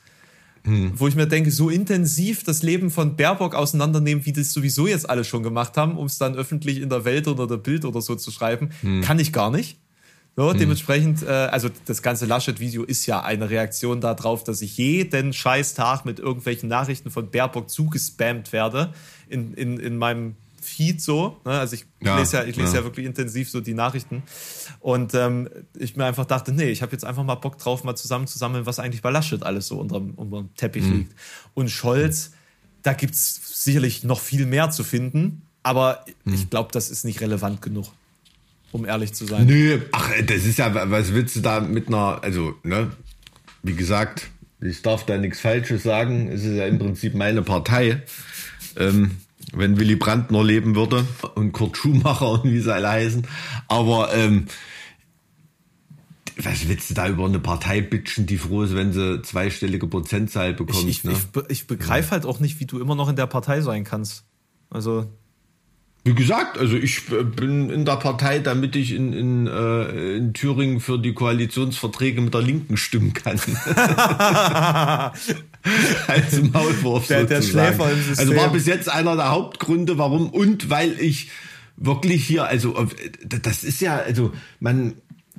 [0.64, 0.92] Hm.
[0.96, 5.10] Wo ich mir denke, so intensiv das Leben von Baerbock auseinandernehmen, wie das sowieso jetzt
[5.10, 8.02] alle schon gemacht haben, um es dann öffentlich in der Welt oder der Bild oder
[8.02, 9.02] so zu schreiben, hm.
[9.02, 9.80] kann ich gar nicht.
[10.40, 10.58] So, hm.
[10.58, 15.74] Dementsprechend, äh, also das ganze Laschet-Video ist ja eine Reaktion darauf, dass ich jeden scheiß
[15.74, 18.94] Tag mit irgendwelchen Nachrichten von Baerbock zugespammt werde
[19.28, 21.42] in, in, in meinem Feed so.
[21.44, 21.60] Ne?
[21.60, 22.80] Also ich ja, lese ja, ich lese ja.
[22.80, 22.84] ja.
[22.86, 24.24] wirklich intensiv so die Nachrichten.
[24.80, 27.98] Und ähm, ich mir einfach dachte, nee, ich habe jetzt einfach mal Bock drauf, mal
[27.98, 31.00] zusammen zu sammeln, was eigentlich bei Laschet alles so unterm, unterm Teppich mhm.
[31.00, 31.16] liegt.
[31.54, 32.32] Und Scholz,
[32.82, 36.34] da gibt's sicherlich noch viel mehr zu finden, aber mhm.
[36.36, 37.88] ich glaube, das ist nicht relevant genug
[38.72, 39.46] um ehrlich zu sein.
[39.46, 42.92] Nö, ach, das ist ja, was willst du da mit einer, also, ne,
[43.64, 44.30] wie gesagt,
[44.62, 48.04] ich darf da nichts Falsches sagen, es ist ja im Prinzip meine Partei.
[48.78, 49.12] Ähm,
[49.54, 51.06] wenn Willy Brandt noch leben würde
[51.36, 53.26] und Kurt Schumacher und wie sie alle heißen.
[53.68, 54.46] Aber ähm,
[56.38, 60.54] was willst du da über eine Partei bitchen, die froh ist, wenn sie zweistellige Prozentzahl
[60.54, 60.84] bekommt?
[60.84, 61.14] Ich, ich, ne?
[61.14, 62.12] ich, ich begreife ja.
[62.12, 64.24] halt auch nicht, wie du immer noch in der Partei sein kannst.
[64.70, 65.08] Also
[66.06, 70.80] wie gesagt, also ich bin in der Partei, damit ich in, in, äh, in Thüringen
[70.80, 73.40] für die Koalitionsverträge mit der Linken stimmen kann.
[76.08, 77.82] Als Maulwurf der, der System.
[78.18, 81.30] Also war bis jetzt einer der Hauptgründe, warum und weil ich
[81.76, 82.88] wirklich hier, also
[83.26, 84.94] das ist ja, also man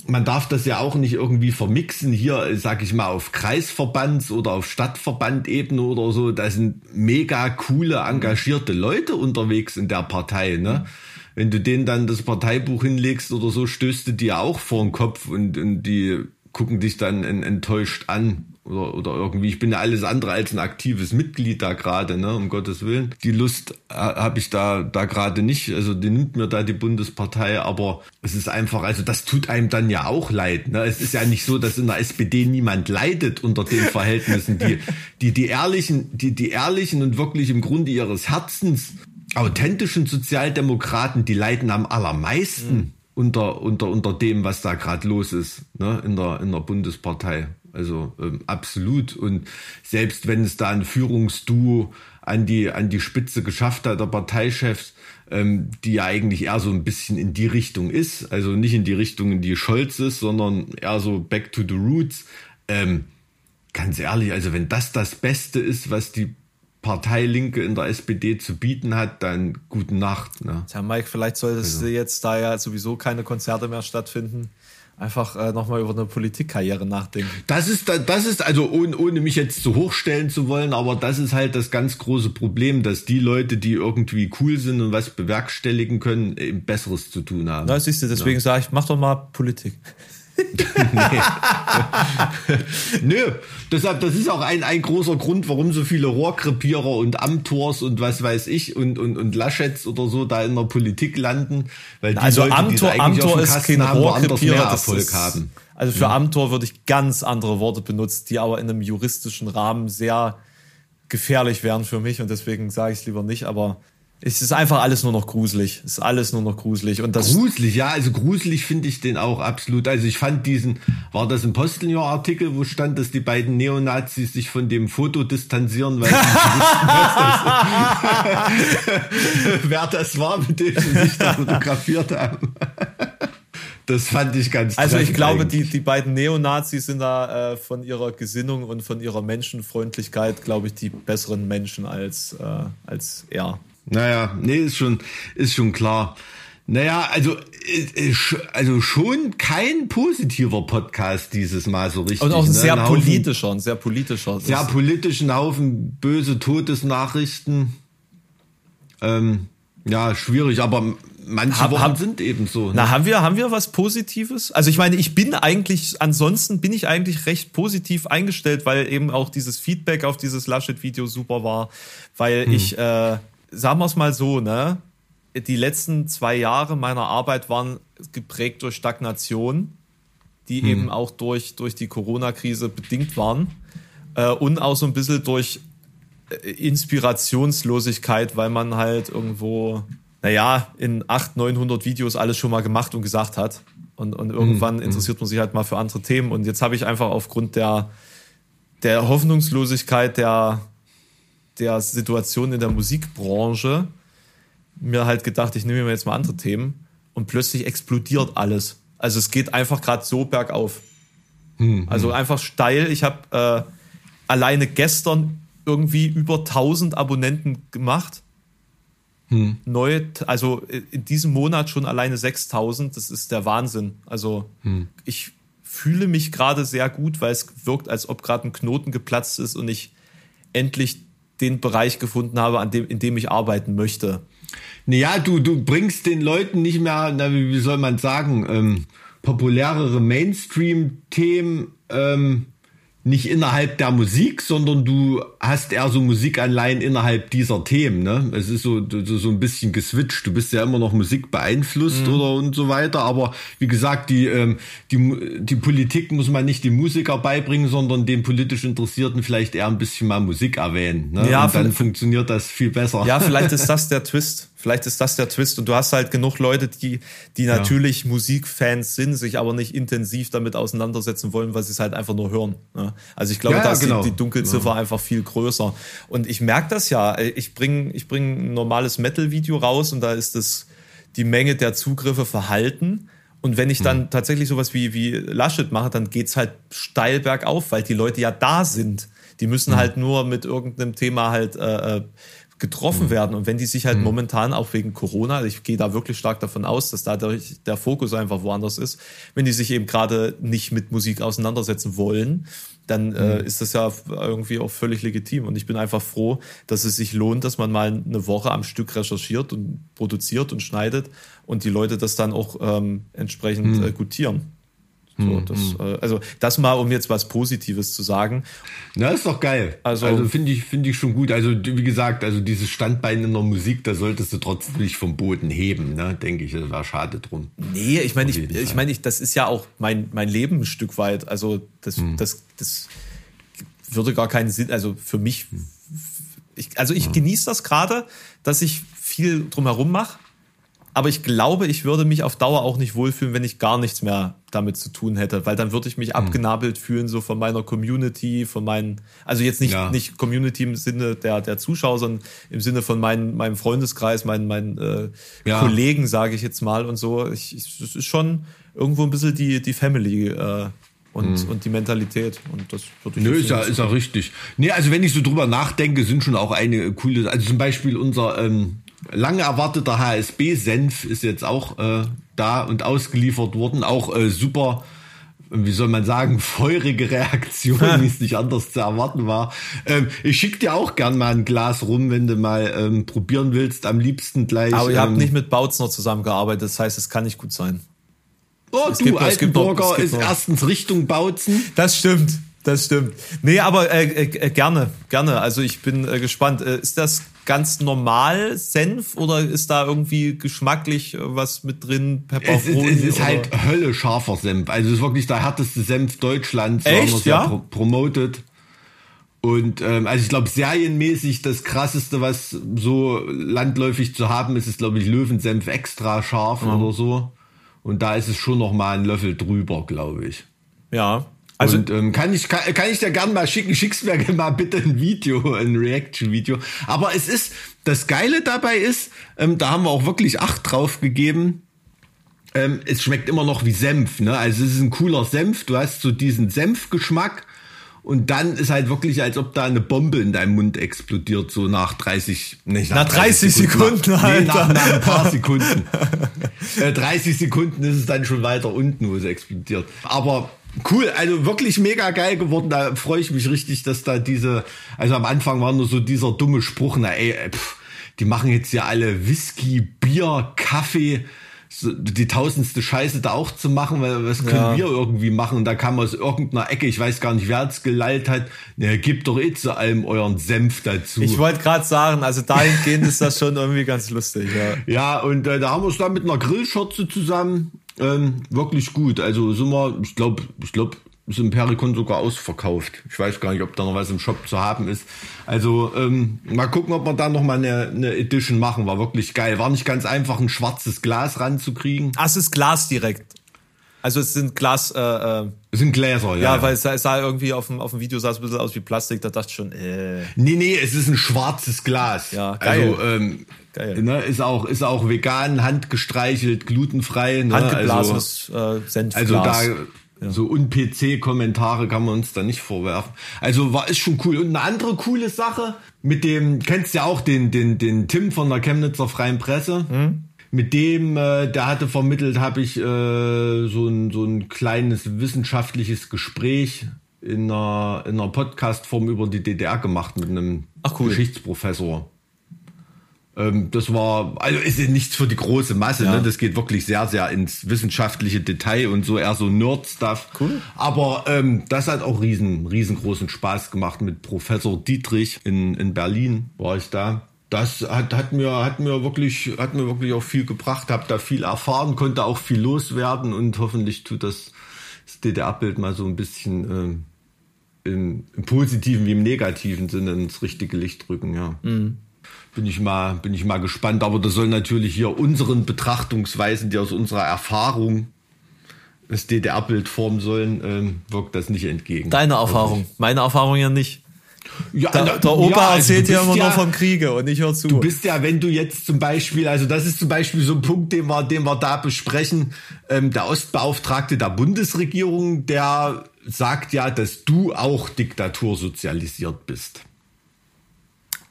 [0.06, 4.52] man darf das ja auch nicht irgendwie vermixen hier, sag ich mal, auf Kreisverbands- oder
[4.52, 6.32] auf Stadtverbandebene oder so.
[6.32, 10.86] Da sind mega coole, engagierte Leute unterwegs in der Partei, ne?
[11.34, 14.92] Wenn du denen dann das Parteibuch hinlegst oder so, stößt du dir auch vor den
[14.92, 19.48] Kopf und, und die gucken dich dann enttäuscht an oder, oder irgendwie.
[19.48, 23.14] Ich bin ja alles andere als ein aktives Mitglied da gerade, ne, um Gottes Willen.
[23.22, 25.72] Die Lust habe ich da, da gerade nicht.
[25.72, 29.68] Also die nimmt mir da die Bundespartei, aber es ist einfach, also das tut einem
[29.68, 30.68] dann ja auch leid.
[30.68, 30.84] Ne?
[30.84, 34.58] Es ist ja nicht so, dass in der SPD niemand leidet unter den Verhältnissen.
[34.58, 34.78] Die,
[35.20, 38.94] die, die ehrlichen, die, die ehrlichen und wirklich im Grunde ihres Herzens
[39.34, 42.76] authentischen Sozialdemokraten, die leiden am allermeisten.
[42.76, 46.60] Mhm unter, unter, unter dem, was da gerade los ist ne, in, der, in der
[46.60, 47.48] Bundespartei.
[47.72, 49.16] Also ähm, absolut.
[49.16, 49.48] Und
[49.82, 51.92] selbst wenn es da ein Führungsduo
[52.22, 54.94] an die, an die Spitze geschafft hat, der Parteichefs,
[55.30, 58.84] ähm, die ja eigentlich eher so ein bisschen in die Richtung ist, also nicht in
[58.84, 62.26] die Richtung, in die Scholz ist, sondern eher so back to the roots.
[62.68, 63.04] Ähm,
[63.72, 66.34] ganz ehrlich, also wenn das das Beste ist, was die
[66.82, 70.44] Partei Linke in der SPD zu bieten hat, dann gute Nacht.
[70.44, 70.64] Ne?
[70.66, 71.86] Tja, Mike, vielleicht solltest also.
[71.86, 74.50] jetzt, da ja sowieso keine Konzerte mehr stattfinden,
[75.00, 77.30] einfach äh, nochmal über eine Politikkarriere nachdenken.
[77.46, 81.18] Das ist, das ist also ohne, ohne mich jetzt zu hochstellen zu wollen, aber das
[81.18, 85.10] ist halt das ganz große Problem, dass die Leute, die irgendwie cool sind und was
[85.10, 87.66] bewerkstelligen können, eben Besseres zu tun haben.
[87.66, 88.40] Na, siehst du, deswegen ja.
[88.40, 89.78] sage ich, mach doch mal Politik.
[93.02, 93.32] Nö,
[93.70, 98.00] deshalb, das ist auch ein, ein großer Grund, warum so viele Rohrkrepierer und Amtors und
[98.00, 101.64] was weiß ich und, und, und Laschets oder so da in der Politik landen.
[102.00, 105.50] Weil die also Leute, Amtor, die Amtor ist kein Rohrkrepierer, Erfolg ist, haben.
[105.74, 106.14] Also für ja.
[106.14, 110.38] Amtor würde ich ganz andere Worte benutzen, die aber in einem juristischen Rahmen sehr
[111.08, 113.78] gefährlich wären für mich und deswegen sage ich es lieber nicht, aber
[114.22, 115.80] es ist einfach alles nur noch gruselig.
[115.84, 117.00] Es ist alles nur noch gruselig.
[117.00, 119.88] Und das gruselig, ja, also gruselig finde ich den auch absolut.
[119.88, 120.78] Also ich fand diesen,
[121.10, 126.02] war das ein Posteljahr-Artikel, wo stand, dass die beiden Neonazis sich von dem Foto distanzieren,
[126.02, 126.88] weil sie wussten,
[129.48, 132.54] das wer das war, mit dem sie sich da fotografiert haben.
[133.86, 137.82] Das fand ich ganz Also ich glaube, die, die beiden Neonazis sind da äh, von
[137.82, 142.44] ihrer Gesinnung und von ihrer Menschenfreundlichkeit, glaube ich, die besseren Menschen als, äh,
[142.86, 143.58] als er.
[143.90, 144.98] Naja, nee, ist schon,
[145.34, 146.16] ist schon klar.
[146.66, 148.14] Naja, also, äh,
[148.52, 152.22] also schon kein positiver Podcast dieses Mal so richtig.
[152.22, 152.54] Und auch ein ne?
[152.54, 154.40] sehr ein Haufen, politischer, ein sehr politischer.
[154.40, 157.74] Sehr politischen Haufen böse Todesnachrichten.
[159.02, 159.48] Ähm,
[159.84, 160.94] ja, schwierig, aber
[161.26, 162.68] manche hab, Wochen hab, sind eben so.
[162.68, 162.74] Ne?
[162.76, 164.52] Na, haben wir, haben wir was Positives?
[164.52, 169.10] Also ich meine, ich bin eigentlich, ansonsten bin ich eigentlich recht positiv eingestellt, weil eben
[169.10, 171.70] auch dieses Feedback auf dieses Laschet-Video super war,
[172.16, 172.52] weil hm.
[172.52, 173.18] ich, äh,
[173.50, 174.78] sagen wir es mal so, ne?
[175.34, 177.78] Die letzten zwei Jahre meiner Arbeit waren
[178.12, 179.72] geprägt durch Stagnation,
[180.48, 180.68] die hm.
[180.68, 183.48] eben auch durch, durch die Corona-Krise bedingt waren.
[184.14, 185.60] Äh, und auch so ein bisschen durch
[186.30, 189.84] äh, Inspirationslosigkeit, weil man halt irgendwo,
[190.22, 193.62] naja, in 800, 900 Videos alles schon mal gemacht und gesagt hat.
[193.94, 194.82] Und, und irgendwann mhm.
[194.82, 196.32] interessiert man sich halt mal für andere Themen.
[196.32, 197.90] Und jetzt habe ich einfach aufgrund der,
[198.82, 200.60] der Hoffnungslosigkeit der,
[201.58, 203.88] der Situation in der Musikbranche
[204.80, 208.80] mir halt gedacht, ich nehme mir jetzt mal andere Themen und plötzlich explodiert alles.
[208.98, 210.80] Also es geht einfach gerade so bergauf.
[211.56, 212.14] Hm, also hm.
[212.14, 212.90] einfach steil.
[212.90, 213.72] Ich habe äh,
[214.26, 218.22] alleine gestern irgendwie über 1000 Abonnenten gemacht.
[219.28, 219.58] Hm.
[219.64, 222.96] Neue, also in diesem Monat schon alleine 6000.
[222.96, 223.96] Das ist der Wahnsinn.
[224.06, 224.88] Also hm.
[225.04, 225.32] ich
[225.62, 229.56] fühle mich gerade sehr gut, weil es wirkt, als ob gerade ein Knoten geplatzt ist
[229.56, 229.92] und ich
[230.52, 231.02] endlich
[231.40, 234.20] den Bereich gefunden habe, an dem, in dem ich arbeiten möchte.
[234.86, 238.84] Naja, du, du bringst den Leuten nicht mehr, na, wie soll man sagen, ähm,
[239.22, 242.46] populärere Mainstream-Themen ähm,
[243.04, 248.02] nicht innerhalb der Musik, sondern du hast eher so Musikanleihen innerhalb dieser Themen.
[248.02, 248.30] Ne?
[248.36, 250.26] Es ist so, so, so ein bisschen geswitcht.
[250.26, 252.12] Du bist ja immer noch Musik beeinflusst mhm.
[252.12, 253.00] oder und so weiter.
[253.00, 254.58] Aber wie gesagt, die, ähm,
[254.90, 259.66] die, die Politik muss man nicht den Musiker beibringen, sondern den politisch Interessierten vielleicht eher
[259.66, 261.12] ein bisschen mal Musik erwähnen.
[261.12, 261.30] Ne?
[261.30, 263.04] Ja, und dann funktioniert das viel besser.
[263.06, 264.50] Ja, vielleicht ist das der Twist.
[264.60, 267.00] Vielleicht ist das der Twist und du hast halt genug Leute, die,
[267.38, 268.10] die natürlich ja.
[268.10, 272.30] Musikfans sind, sich aber nicht intensiv damit auseinandersetzen wollen, weil sie es halt einfach nur
[272.30, 272.56] hören.
[272.74, 272.92] Ne?
[273.16, 274.02] Also ich glaube, ja, da ist genau.
[274.02, 274.74] die, die Dunkelziffer ja.
[274.74, 275.74] einfach viel größer.
[276.08, 277.18] Und ich merke das ja.
[277.18, 280.66] Ich bringe ich bring ein normales Metal-Video raus und da ist das
[281.16, 283.08] die Menge der Zugriffe verhalten.
[283.40, 284.10] Und wenn ich dann mhm.
[284.10, 288.30] tatsächlich sowas wie, wie Laschet mache, dann geht's halt steil bergauf, weil die Leute ja
[288.30, 289.08] da sind.
[289.40, 289.76] Die müssen mhm.
[289.76, 292.02] halt nur mit irgendeinem Thema halt äh, äh
[292.60, 293.10] getroffen mhm.
[293.10, 293.34] werden.
[293.34, 294.04] Und wenn die sich halt mhm.
[294.04, 298.14] momentan auch wegen Corona, ich gehe da wirklich stark davon aus, dass dadurch der Fokus
[298.14, 299.00] einfach woanders ist,
[299.34, 302.46] wenn die sich eben gerade nicht mit Musik auseinandersetzen wollen,
[302.86, 303.46] dann äh, mhm.
[303.46, 305.46] ist das ja irgendwie auch völlig legitim.
[305.46, 308.62] Und ich bin einfach froh, dass es sich lohnt, dass man mal eine Woche am
[308.62, 311.08] Stück recherchiert und produziert und schneidet
[311.46, 313.84] und die Leute das dann auch ähm, entsprechend mhm.
[313.84, 314.59] äh, gutieren.
[315.20, 315.44] So, mhm.
[315.44, 318.44] das, äh, also das mal, um jetzt was Positives zu sagen.
[318.96, 319.78] Na, ist doch geil.
[319.82, 321.30] Also, also finde ich, finde ich schon gut.
[321.30, 325.16] Also wie gesagt, also dieses Standbein in der Musik, da solltest du trotzdem nicht vom
[325.16, 326.14] Boden heben, ne?
[326.14, 327.48] Denke ich, das war schade drum.
[327.56, 330.66] Nee, ich meine, ich, ich meine, ich, das ist ja auch mein, mein Leben ein
[330.66, 331.28] Stück weit.
[331.28, 332.16] Also das, mhm.
[332.16, 332.88] das, das
[333.90, 335.46] würde gar keinen Sinn, also für mich,
[336.54, 337.12] ich, also ich mhm.
[337.12, 338.06] genieße das gerade,
[338.42, 340.18] dass ich viel drumherum mache
[340.92, 344.02] aber ich glaube, ich würde mich auf Dauer auch nicht wohlfühlen, wenn ich gar nichts
[344.02, 346.16] mehr damit zu tun hätte, weil dann würde ich mich hm.
[346.16, 349.90] abgenabelt fühlen, so von meiner Community, von meinen, also jetzt nicht, ja.
[349.90, 354.46] nicht Community im Sinne der, der Zuschauer, sondern im Sinne von meinen, meinem Freundeskreis, meinen,
[354.46, 355.08] meinen äh,
[355.44, 355.60] ja.
[355.60, 357.30] Kollegen, sage ich jetzt mal und so.
[357.30, 358.44] Ich, ich, es ist schon
[358.74, 360.68] irgendwo ein bisschen die, die Family, äh,
[361.12, 361.50] und, mhm.
[361.50, 362.40] und die Mentalität.
[362.52, 364.32] Und das würde ich Nö, ist ja, ist ja richtig.
[364.56, 367.96] Nee, also wenn ich so drüber nachdenke, sind schon auch eine coole, also zum Beispiel
[367.96, 368.82] unser ähm,
[369.12, 372.04] lange erwarteter HSB-Senf ist jetzt auch äh,
[372.36, 373.84] da und ausgeliefert worden.
[373.84, 374.84] Auch äh, super,
[375.50, 379.52] wie soll man sagen, feurige Reaktion, wie es nicht anders zu erwarten war.
[379.86, 383.52] Ähm, ich schick dir auch gern mal ein Glas rum, wenn du mal ähm, probieren
[383.52, 383.86] willst.
[383.86, 384.74] Am liebsten gleich.
[384.74, 387.80] Aber ihr ähm, habt nicht mit Bautzner zusammengearbeitet, das heißt, es kann nicht gut sein.
[388.72, 390.20] Oh, es du, gibt, Altenburger ist noch.
[390.20, 391.64] erstens Richtung Bautzen.
[391.74, 392.38] Das stimmt.
[392.62, 393.14] Das stimmt.
[393.42, 395.40] Nee, aber äh, äh, gerne, gerne.
[395.40, 396.60] Also ich bin äh, gespannt.
[396.60, 402.22] Äh, ist das ganz normal Senf oder ist da irgendwie geschmacklich was mit drin?
[402.28, 402.60] Pepperoni?
[402.60, 404.70] Es ist, es ist halt Hölle scharfer Senf.
[404.70, 406.86] Also es ist wirklich der härteste Senf Deutschlands.
[406.86, 407.26] Echt?
[407.26, 407.48] Ja.
[407.48, 408.44] Pro promoted.
[409.40, 414.78] Und ähm, also ich glaube, serienmäßig das krasseste, was so landläufig zu haben ist, ist,
[414.78, 416.80] glaube ich, Löwensenf extra scharf mhm.
[416.80, 417.32] oder so.
[417.82, 420.44] Und da ist es schon noch mal ein Löffel drüber, glaube ich.
[420.92, 421.26] Ja,
[421.60, 424.48] also und ähm, kann ich kann, kann ich dir gerne mal schicken, schickst mir mal
[424.48, 426.58] bitte ein Video, ein Reaction-Video.
[426.86, 427.52] Aber es ist
[427.84, 431.62] das Geile dabei ist, ähm, da haben wir auch wirklich acht drauf gegeben.
[432.54, 434.38] Ähm, es schmeckt immer noch wie Senf, ne?
[434.38, 435.64] Also es ist ein cooler Senf.
[435.64, 437.46] Du hast so diesen Senfgeschmack
[438.02, 441.68] und dann ist halt wirklich, als ob da eine Bombe in deinem Mund explodiert, so
[441.68, 445.30] nach 30, nicht nach, nach 30, 30 Sekunden, Sekunden nach, nee, nach, nach, ein paar
[445.30, 445.82] Sekunden.
[446.80, 449.86] äh, 30 Sekunden ist es dann schon weiter unten, wo es explodiert.
[450.04, 450.50] Aber
[450.90, 452.70] Cool, also wirklich mega geil geworden.
[452.70, 454.64] Da freue ich mich richtig, dass da diese,
[454.96, 457.76] also am Anfang war nur so dieser dumme Spruch, na ey, pff,
[458.18, 461.24] die machen jetzt ja alle Whisky, Bier, Kaffee,
[461.72, 464.76] so, die tausendste Scheiße da auch zu machen, weil was können ja.
[464.76, 465.58] wir irgendwie machen?
[465.58, 468.46] Und da kam aus irgendeiner Ecke, ich weiß gar nicht, wer es gelallt hat,
[468.76, 471.22] na, gebt doch eh zu allem euren Senf dazu.
[471.22, 474.92] Ich wollte gerade sagen, also dahingehend ist das schon irgendwie ganz lustig, ja.
[474.92, 479.20] Ja, und äh, da haben wir es dann mit einer Grillschürze zusammen ähm, wirklich gut.
[479.20, 480.96] Also sind wir, ich glaube, ich glaube,
[481.30, 483.04] ist im Pericon sogar ausverkauft.
[483.08, 485.04] Ich weiß gar nicht, ob da noch was im Shop zu haben ist.
[485.46, 488.86] Also ähm, mal gucken, ob wir da noch mal eine, eine Edition machen.
[488.86, 489.58] War wirklich geil.
[489.58, 492.12] War nicht ganz einfach, ein schwarzes Glas ranzukriegen.
[492.16, 493.39] Ach, es ist Glas direkt.
[494.02, 494.90] Also es sind Glas.
[494.90, 496.56] Äh, äh, es sind Gläser, ja.
[496.56, 498.42] Ja, weil es sah, es sah irgendwie auf dem, auf dem Video sah es ein
[498.42, 499.20] bisschen aus wie Plastik.
[499.20, 500.22] Da dachte ich schon, äh.
[500.36, 502.32] Nee, nee, es ist ein schwarzes Glas.
[502.32, 502.94] Ja, geil.
[502.96, 504.02] Also ähm, Geil.
[504.02, 507.42] Ne, ist auch ist auch vegan, handgestreichelt, glutenfrei.
[507.44, 507.54] Ne?
[507.54, 509.30] Handgeblasenes also, äh, Senfglas.
[509.30, 509.62] Also da
[510.26, 510.30] ja.
[510.30, 513.12] so un-PC-Kommentare kann man uns da nicht vorwerfen.
[513.40, 514.38] Also war ist schon cool.
[514.38, 518.48] Und eine andere coole Sache mit dem kennst ja auch den den den Tim von
[518.48, 519.86] der Chemnitzer Freien Presse.
[519.88, 520.24] Hm?
[520.52, 522.80] Mit dem, äh, der hatte vermittelt, habe ich äh,
[523.68, 526.86] so, ein, so ein kleines wissenschaftliches Gespräch
[527.20, 530.64] in einer, in einer Podcast-Form über die DDR gemacht mit einem
[530.98, 531.10] cool.
[531.10, 532.10] Geschichtsprofessor.
[533.36, 536.16] Ähm, das war, also ist nichts für die große Masse, ja.
[536.16, 536.22] ne?
[536.22, 540.28] Das geht wirklich sehr, sehr ins wissenschaftliche Detail und so eher so Nerd-Stuff.
[540.40, 540.60] Cool.
[540.74, 546.50] Aber ähm, das hat auch riesen, riesengroßen Spaß gemacht mit Professor Dietrich in, in Berlin,
[546.58, 547.28] war ich da.
[547.50, 551.18] Das hat, hat mir, hat mir wirklich, hat mir wirklich auch viel gebracht, habe da
[551.18, 554.52] viel erfahren, konnte auch viel loswerden und hoffentlich tut das,
[555.04, 557.04] das DDR-Bild mal so ein bisschen
[557.84, 561.56] äh, im, im positiven wie im negativen Sinne ins richtige Licht rücken, ja.
[561.62, 561.98] Mhm
[562.54, 564.02] bin ich mal, bin ich mal gespannt.
[564.02, 568.08] Aber das soll natürlich hier unseren Betrachtungsweisen, die aus unserer Erfahrung
[569.08, 572.10] das DDR-Bild formen sollen, ähm, wirkt das nicht entgegen.
[572.10, 574.02] Deine Erfahrung, meine Erfahrung ja nicht.
[574.72, 577.40] Ja, der, der Opa ja, also erzählt ja immer ja, nur vom Kriege und ich
[577.40, 577.68] höre zu.
[577.68, 580.62] Du bist ja, wenn du jetzt zum Beispiel, also das ist zum Beispiel so ein
[580.62, 582.52] Punkt, den wir, den wir da besprechen,
[582.88, 589.80] ähm, der Ostbeauftragte der Bundesregierung, der sagt ja, dass du auch diktatursozialisiert bist.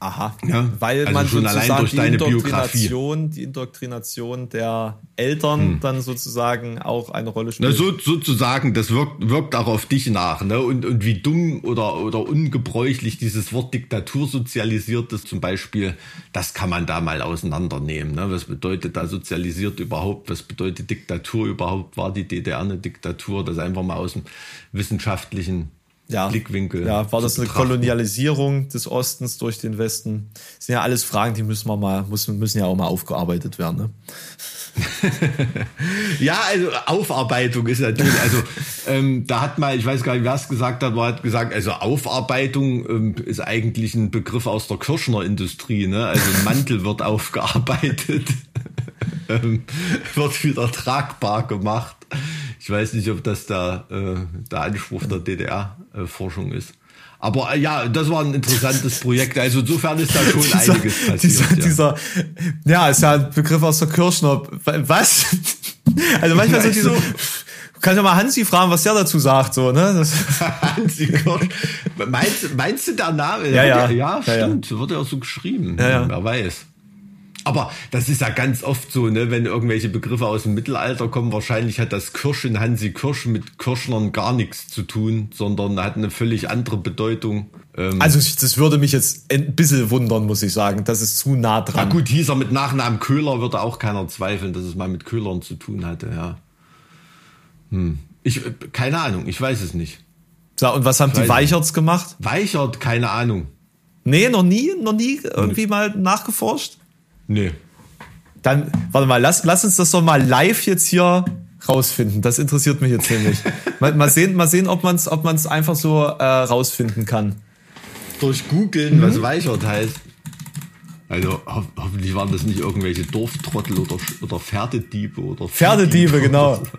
[0.01, 0.37] Aha.
[0.47, 2.85] Ja, Weil also man schon allein sozusagen durch die Biografie.
[2.85, 7.75] Indoktrination, die Indoktrination der Eltern dann sozusagen auch eine Rolle Na, spielt.
[7.75, 10.61] so, sozusagen, das wirkt, wirkt auch auf dich nach, ne?
[10.61, 15.97] Und, und wie dumm oder, oder ungebräuchlich dieses Wort Diktatur sozialisiert ist, zum Beispiel,
[16.31, 18.15] das kann man da mal auseinandernehmen.
[18.15, 18.31] Ne?
[18.31, 20.29] Was bedeutet da sozialisiert überhaupt?
[20.29, 21.97] Was bedeutet Diktatur überhaupt?
[21.97, 23.43] War die DDR eine Diktatur?
[23.43, 24.23] Das einfach mal aus dem
[24.71, 25.71] wissenschaftlichen
[26.09, 26.85] Blickwinkel.
[26.85, 27.67] Ja, war das eine betrachten.
[27.67, 30.29] Kolonialisierung des Ostens durch den Westen?
[30.57, 33.59] Das sind ja alles Fragen, die müssen wir mal, müssen, müssen ja auch mal aufgearbeitet
[33.59, 33.77] werden.
[33.77, 33.89] Ne?
[36.19, 38.37] Ja, also Aufarbeitung ist natürlich, also
[38.87, 41.53] ähm, da hat mal, ich weiß gar nicht, wer es gesagt hat, man hat gesagt,
[41.53, 46.07] also Aufarbeitung ähm, ist eigentlich ein Begriff aus der Kirschner Industrie, ne?
[46.07, 48.27] Also ein Mantel wird aufgearbeitet,
[49.29, 49.63] ähm,
[50.15, 51.95] wird wieder tragbar gemacht.
[52.59, 54.15] Ich weiß nicht, ob das da äh,
[54.51, 55.19] der Anspruch der
[55.93, 56.73] DDR-Forschung ist.
[57.21, 59.37] Aber äh, ja, das war ein interessantes Projekt.
[59.37, 60.41] Also insofern ist da schon
[60.75, 61.23] einiges passiert.
[61.23, 61.55] dieser, ja.
[61.55, 61.95] dieser,
[62.65, 64.41] ja, ist ja ein Begriff aus der Kirschner.
[64.65, 65.25] Was?
[66.21, 69.55] Also manchmal so diese, du- du kannst ja mal Hansi fragen, was der dazu sagt,
[69.55, 70.05] so, ne?
[70.61, 71.47] Hansi Kirsch.
[72.07, 73.49] Meinst, meinst du der Name?
[73.49, 73.89] Ja, ja.
[73.89, 74.45] ja, Ja, ja.
[74.45, 74.69] stimmt.
[74.69, 75.77] Wird ja auch so geschrieben.
[75.79, 76.07] Ja, ja.
[76.09, 76.53] Wer weiß.
[77.45, 81.31] Aber das ist ja ganz oft so, ne, wenn irgendwelche Begriffe aus dem Mittelalter kommen,
[81.31, 85.95] wahrscheinlich hat das Kirsch in Hansi Kirsch mit Kirschnern gar nichts zu tun, sondern hat
[85.95, 87.49] eine völlig andere Bedeutung.
[87.77, 90.83] Ähm, also ich- das würde mich jetzt ein bisschen wundern, muss ich sagen.
[90.83, 91.89] Das ist zu nah na dran.
[91.89, 95.41] gut, hieß er mit Nachnamen Köhler, würde auch keiner zweifeln, dass es mal mit Köhlern
[95.41, 96.37] zu tun hatte, ja.
[97.71, 97.99] Hm.
[98.23, 100.03] Ich, äh, keine Ahnung, ich weiß es nicht.
[100.59, 102.15] So, und was haben die weiß Weicherts gemacht?
[102.19, 103.47] Weichert, keine Ahnung.
[104.03, 106.78] Nee, noch nie, noch nie irgendwie mal nachgeforscht?
[107.29, 107.51] Nee.
[108.41, 111.23] Dann, warte mal, lass, lass uns das doch mal live jetzt hier
[111.67, 112.21] rausfinden.
[112.21, 113.37] Das interessiert mich jetzt nämlich.
[113.79, 117.35] mal, mal sehen, mal sehen, ob man es ob man's einfach so äh, rausfinden kann.
[118.19, 119.95] durch Googeln, was Weichert heißt.
[121.07, 126.61] Also ho hoffentlich waren das nicht irgendwelche Dorftrottel oder, oder Pferdediebe oder Pferdediebe, Viehdiebe genau.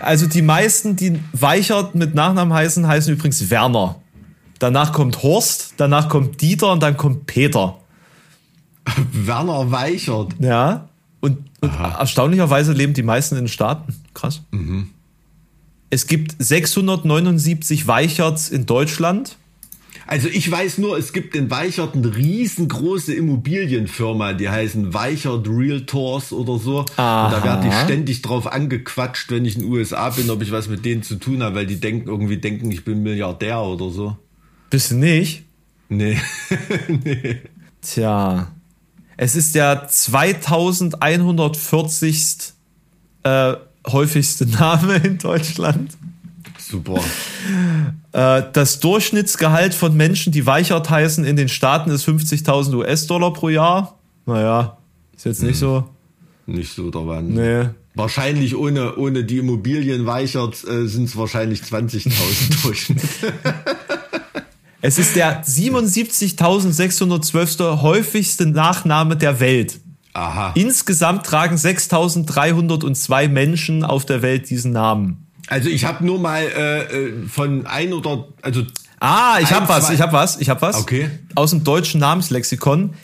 [0.00, 4.00] Also die meisten, die Weichert mit Nachnamen heißen, heißen übrigens Werner.
[4.58, 7.79] Danach kommt Horst, danach kommt Dieter und dann kommt Peter.
[9.12, 10.34] Werner Weichert.
[10.38, 10.88] Ja.
[11.20, 13.94] Und, und erstaunlicherweise leben die meisten in den Staaten.
[14.14, 14.42] Krass.
[15.90, 19.36] Es gibt 679 Weicherts in Deutschland.
[20.06, 26.32] Also ich weiß nur, es gibt in Weichert eine riesengroße Immobilienfirma, die heißen Weichert Realtors
[26.32, 26.80] oder so.
[26.80, 27.84] Und da werde ich Aha.
[27.84, 31.14] ständig drauf angequatscht, wenn ich in den USA bin, ob ich was mit denen zu
[31.14, 34.16] tun habe, weil die denken irgendwie denken, ich bin Milliardär oder so.
[34.68, 35.44] Bist du nicht?
[35.88, 36.18] Nee.
[37.82, 38.50] Tja.
[39.22, 42.54] Es ist der 2140.
[43.22, 43.52] Äh,
[43.86, 45.92] häufigste Name in Deutschland.
[46.58, 47.04] Super.
[48.12, 53.50] Äh, das Durchschnittsgehalt von Menschen, die Weichert heißen, in den Staaten ist 50.000 US-Dollar pro
[53.50, 53.98] Jahr.
[54.24, 54.78] Naja,
[55.14, 55.86] ist jetzt nicht so.
[56.46, 57.34] Nicht so der Wahnsinn.
[57.34, 57.68] Nee.
[57.94, 63.02] Wahrscheinlich ohne, ohne die Immobilien Weichert äh, sind es wahrscheinlich 20.000 Durchschnitt.
[64.82, 67.82] Es ist der 77.612.
[67.82, 69.80] häufigste Nachname der Welt.
[70.14, 70.52] Aha.
[70.54, 75.26] Insgesamt tragen 6.302 Menschen auf der Welt diesen Namen.
[75.48, 78.64] Also ich habe nur mal äh, äh, von ein oder also
[79.00, 80.76] Ah, ich Ein, hab was, ich hab was, ich hab was.
[80.76, 81.10] Okay.
[81.34, 82.94] Aus dem deutschen Namenslexikon.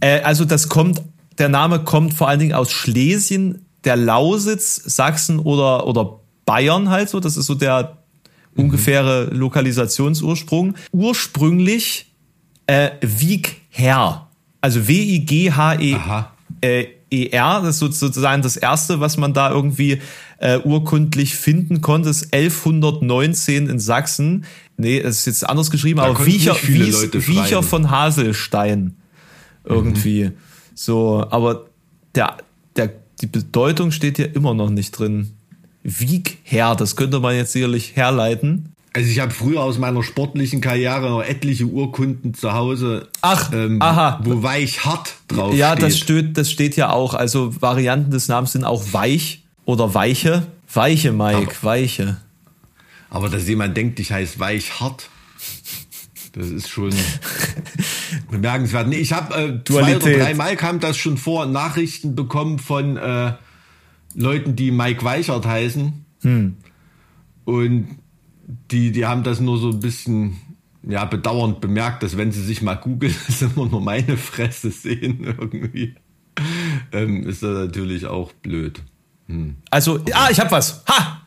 [0.00, 1.02] Äh, also das kommt,
[1.38, 7.08] der Name kommt vor allen Dingen aus Schlesien, der Lausitz, Sachsen oder, oder Bayern halt
[7.08, 7.18] so.
[7.18, 7.97] Das ist so der
[8.54, 10.74] ungefähre Lokalisationsursprung.
[10.92, 12.12] Ursprünglich
[12.66, 14.28] äh, Wiegherr.
[14.60, 15.94] Also W-I-G-H-E.
[15.94, 16.32] Aha.
[16.60, 20.00] Äh, ER, das ist sozusagen das erste, was man da irgendwie
[20.38, 24.44] äh, urkundlich finden konnte, ist 1119 in Sachsen.
[24.76, 28.96] Nee, das ist jetzt anders geschrieben, aber konnten Wiecher, Wies, Wiecher von Haselstein.
[29.64, 30.32] Irgendwie.
[30.74, 31.66] So, aber
[32.14, 32.36] der,
[32.76, 35.32] der, die Bedeutung steht hier immer noch nicht drin.
[35.82, 38.72] Wiegherr, das könnte man jetzt sicherlich herleiten.
[38.94, 43.80] Also ich habe früher aus meiner sportlichen Karriere noch etliche Urkunden zu Hause, Ach, ähm,
[43.80, 44.20] aha.
[44.24, 45.82] wo weich hart drauf Ja, steht.
[45.82, 47.14] das steht, das steht ja auch.
[47.14, 50.46] Also Varianten des Namens sind auch weich oder weiche.
[50.72, 52.16] Weiche, Mike, weiche.
[53.10, 55.08] Aber dass jemand denkt, ich heiße weich hart,
[56.32, 56.92] das ist schon
[58.30, 58.88] bemerkenswert.
[58.88, 60.20] Nee, ich habe äh, zwei oder Dualität.
[60.22, 63.32] dreimal kam das schon vor, Nachrichten bekommen von äh,
[64.18, 66.04] Leuten, die Mike Weichert heißen.
[66.22, 66.56] Hm.
[67.44, 67.88] Und
[68.70, 70.36] die, die haben das nur so ein bisschen
[70.82, 75.24] ja, bedauernd bemerkt, dass wenn sie sich mal googeln, dass immer nur meine Fresse sehen
[75.24, 75.94] irgendwie.
[76.92, 78.82] Ähm, ist das natürlich auch blöd.
[79.70, 80.84] Also, ah, ich hab was.
[80.88, 81.22] Ha!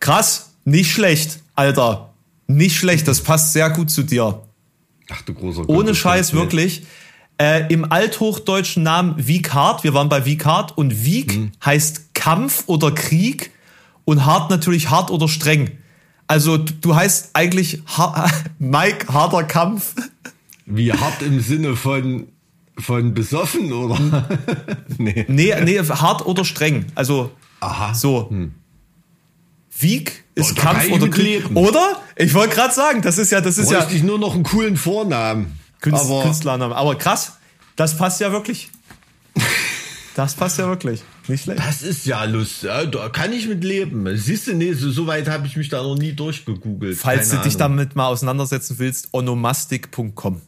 [0.00, 2.14] Krass, nicht schlecht, Alter.
[2.46, 4.42] Nicht schlecht, das passt sehr gut zu dir.
[5.10, 6.82] Ach du großer Gott, Ohne Scheiß, wirklich.
[7.40, 11.52] Äh, Im althochdeutschen Namen Wieghardt, wir waren bei Wieghardt und Wieg Hm.
[11.64, 13.50] heißt Kampf oder Krieg
[14.04, 15.70] und hart natürlich hart oder streng.
[16.26, 19.94] Also du, heißt eigentlich ha Mike harter Kampf.
[20.66, 22.28] Wie hart im Sinne von,
[22.78, 23.98] von besoffen, oder?
[24.98, 25.24] nee.
[25.26, 26.84] Nee, nee, hart oder streng.
[26.94, 27.30] Also
[27.60, 27.94] Aha.
[27.94, 28.30] so.
[29.78, 31.24] Wieg ist Boah, Kampf oder Krieg.
[31.24, 31.56] leben.
[31.56, 32.02] Oder?
[32.16, 34.42] Ich wollte gerade sagen, das ist ja, das ist ja Bräuchte ich nur noch einen
[34.42, 35.59] coolen Vornamen.
[35.80, 36.76] Künst, aber Künstlername.
[36.76, 37.32] Aber krass,
[37.76, 38.70] das passt ja wirklich.
[40.14, 41.02] Das passt ja wirklich.
[41.28, 41.60] Nicht schlecht.
[41.60, 42.68] das ist ja lustig.
[42.90, 44.06] Da kann ich mit leben.
[44.16, 46.98] Siehst du, nee, so, so weit habe ich mich da noch nie durchgegoogelt.
[46.98, 47.76] Falls Keine du dich Ahnung.
[47.78, 50.42] damit mal auseinandersetzen willst, onomastik.com.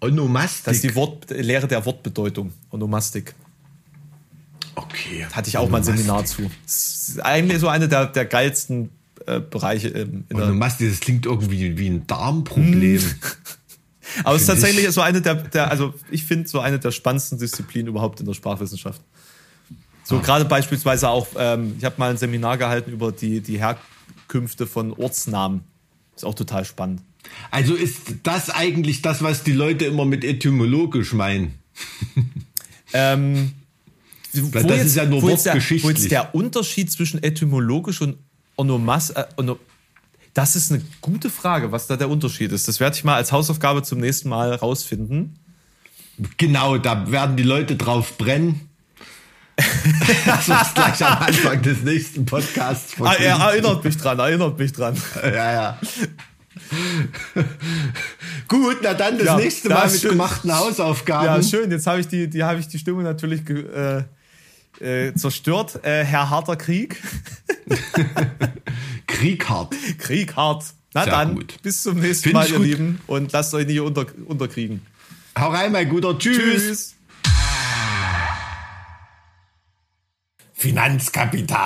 [0.00, 0.64] Onomastik.
[0.64, 2.52] Das ist die Wort, Lehre der Wortbedeutung.
[2.70, 3.34] Onomastik.
[4.74, 5.26] okay.
[5.32, 6.50] Hatte ich auch mal ein Seminar zu.
[7.22, 8.90] Eigentlich so eine der, der geilsten
[9.26, 13.02] äh, Bereiche ähm, in Onomastik, das klingt irgendwie wie ein Darmproblem.
[14.24, 16.78] Aber es ist Find ich- tatsächlich so eine der, der also ich finde so eine
[16.78, 19.00] der spannendsten Disziplinen überhaupt in der Sprachwissenschaft.
[20.04, 20.20] So Ah.
[20.22, 24.92] gerade beispielsweise auch, ähm, ich habe mal ein Seminar gehalten über die, die Herkünfte von
[24.92, 25.62] Ortsnamen.
[26.16, 27.02] Ist auch total spannend.
[27.50, 31.54] Also ist das eigentlich das, was die Leute immer mit etymologisch meinen?
[32.92, 33.52] Ähm,
[34.32, 35.98] Weil das ist ja nur wo jetzt der, wo wortgeschichtlich.
[35.98, 38.16] jetzt der Unterschied zwischen etymologisch und
[38.56, 39.58] Onomas, äh, ono,
[40.34, 42.68] das ist eine gute Frage, was da der Unterschied ist.
[42.68, 45.38] Das werde ich mal als Hausaufgabe zum nächsten Mal rausfinden.
[46.36, 48.68] Genau, da werden die Leute drauf brennen.
[50.26, 54.72] das was gleich am Anfang des nächsten Podcasts Ah, er erinnert mich dran, erinnert mich
[54.72, 54.96] dran.
[55.22, 55.78] Ja, ja.
[58.48, 60.10] Gut, na dann das Ja, nächste Mal mit schön.
[60.12, 61.26] gemachten Hausaufgaben.
[61.26, 61.70] Ja, schön.
[61.70, 64.04] Jetzt habe ich die, die habe ich die Stimmung natürlich äh,
[64.80, 65.84] äh, zerstört.
[65.84, 67.02] Äh, Herr harter Krieg.
[69.10, 69.74] Krieg hart.
[69.98, 70.64] Krieg hart.
[70.92, 71.62] Na Sehr dann, gut.
[71.62, 72.66] bis zum nächsten Find Mal, ihr gut.
[72.66, 73.00] Lieben.
[73.06, 74.84] Und lasst euch nicht unter, unterkriegen.
[75.38, 76.18] Hau rein, mein Guter.
[76.18, 76.36] Tschüss.
[76.36, 76.94] Tschüss.
[80.52, 81.60] Finanzkapital.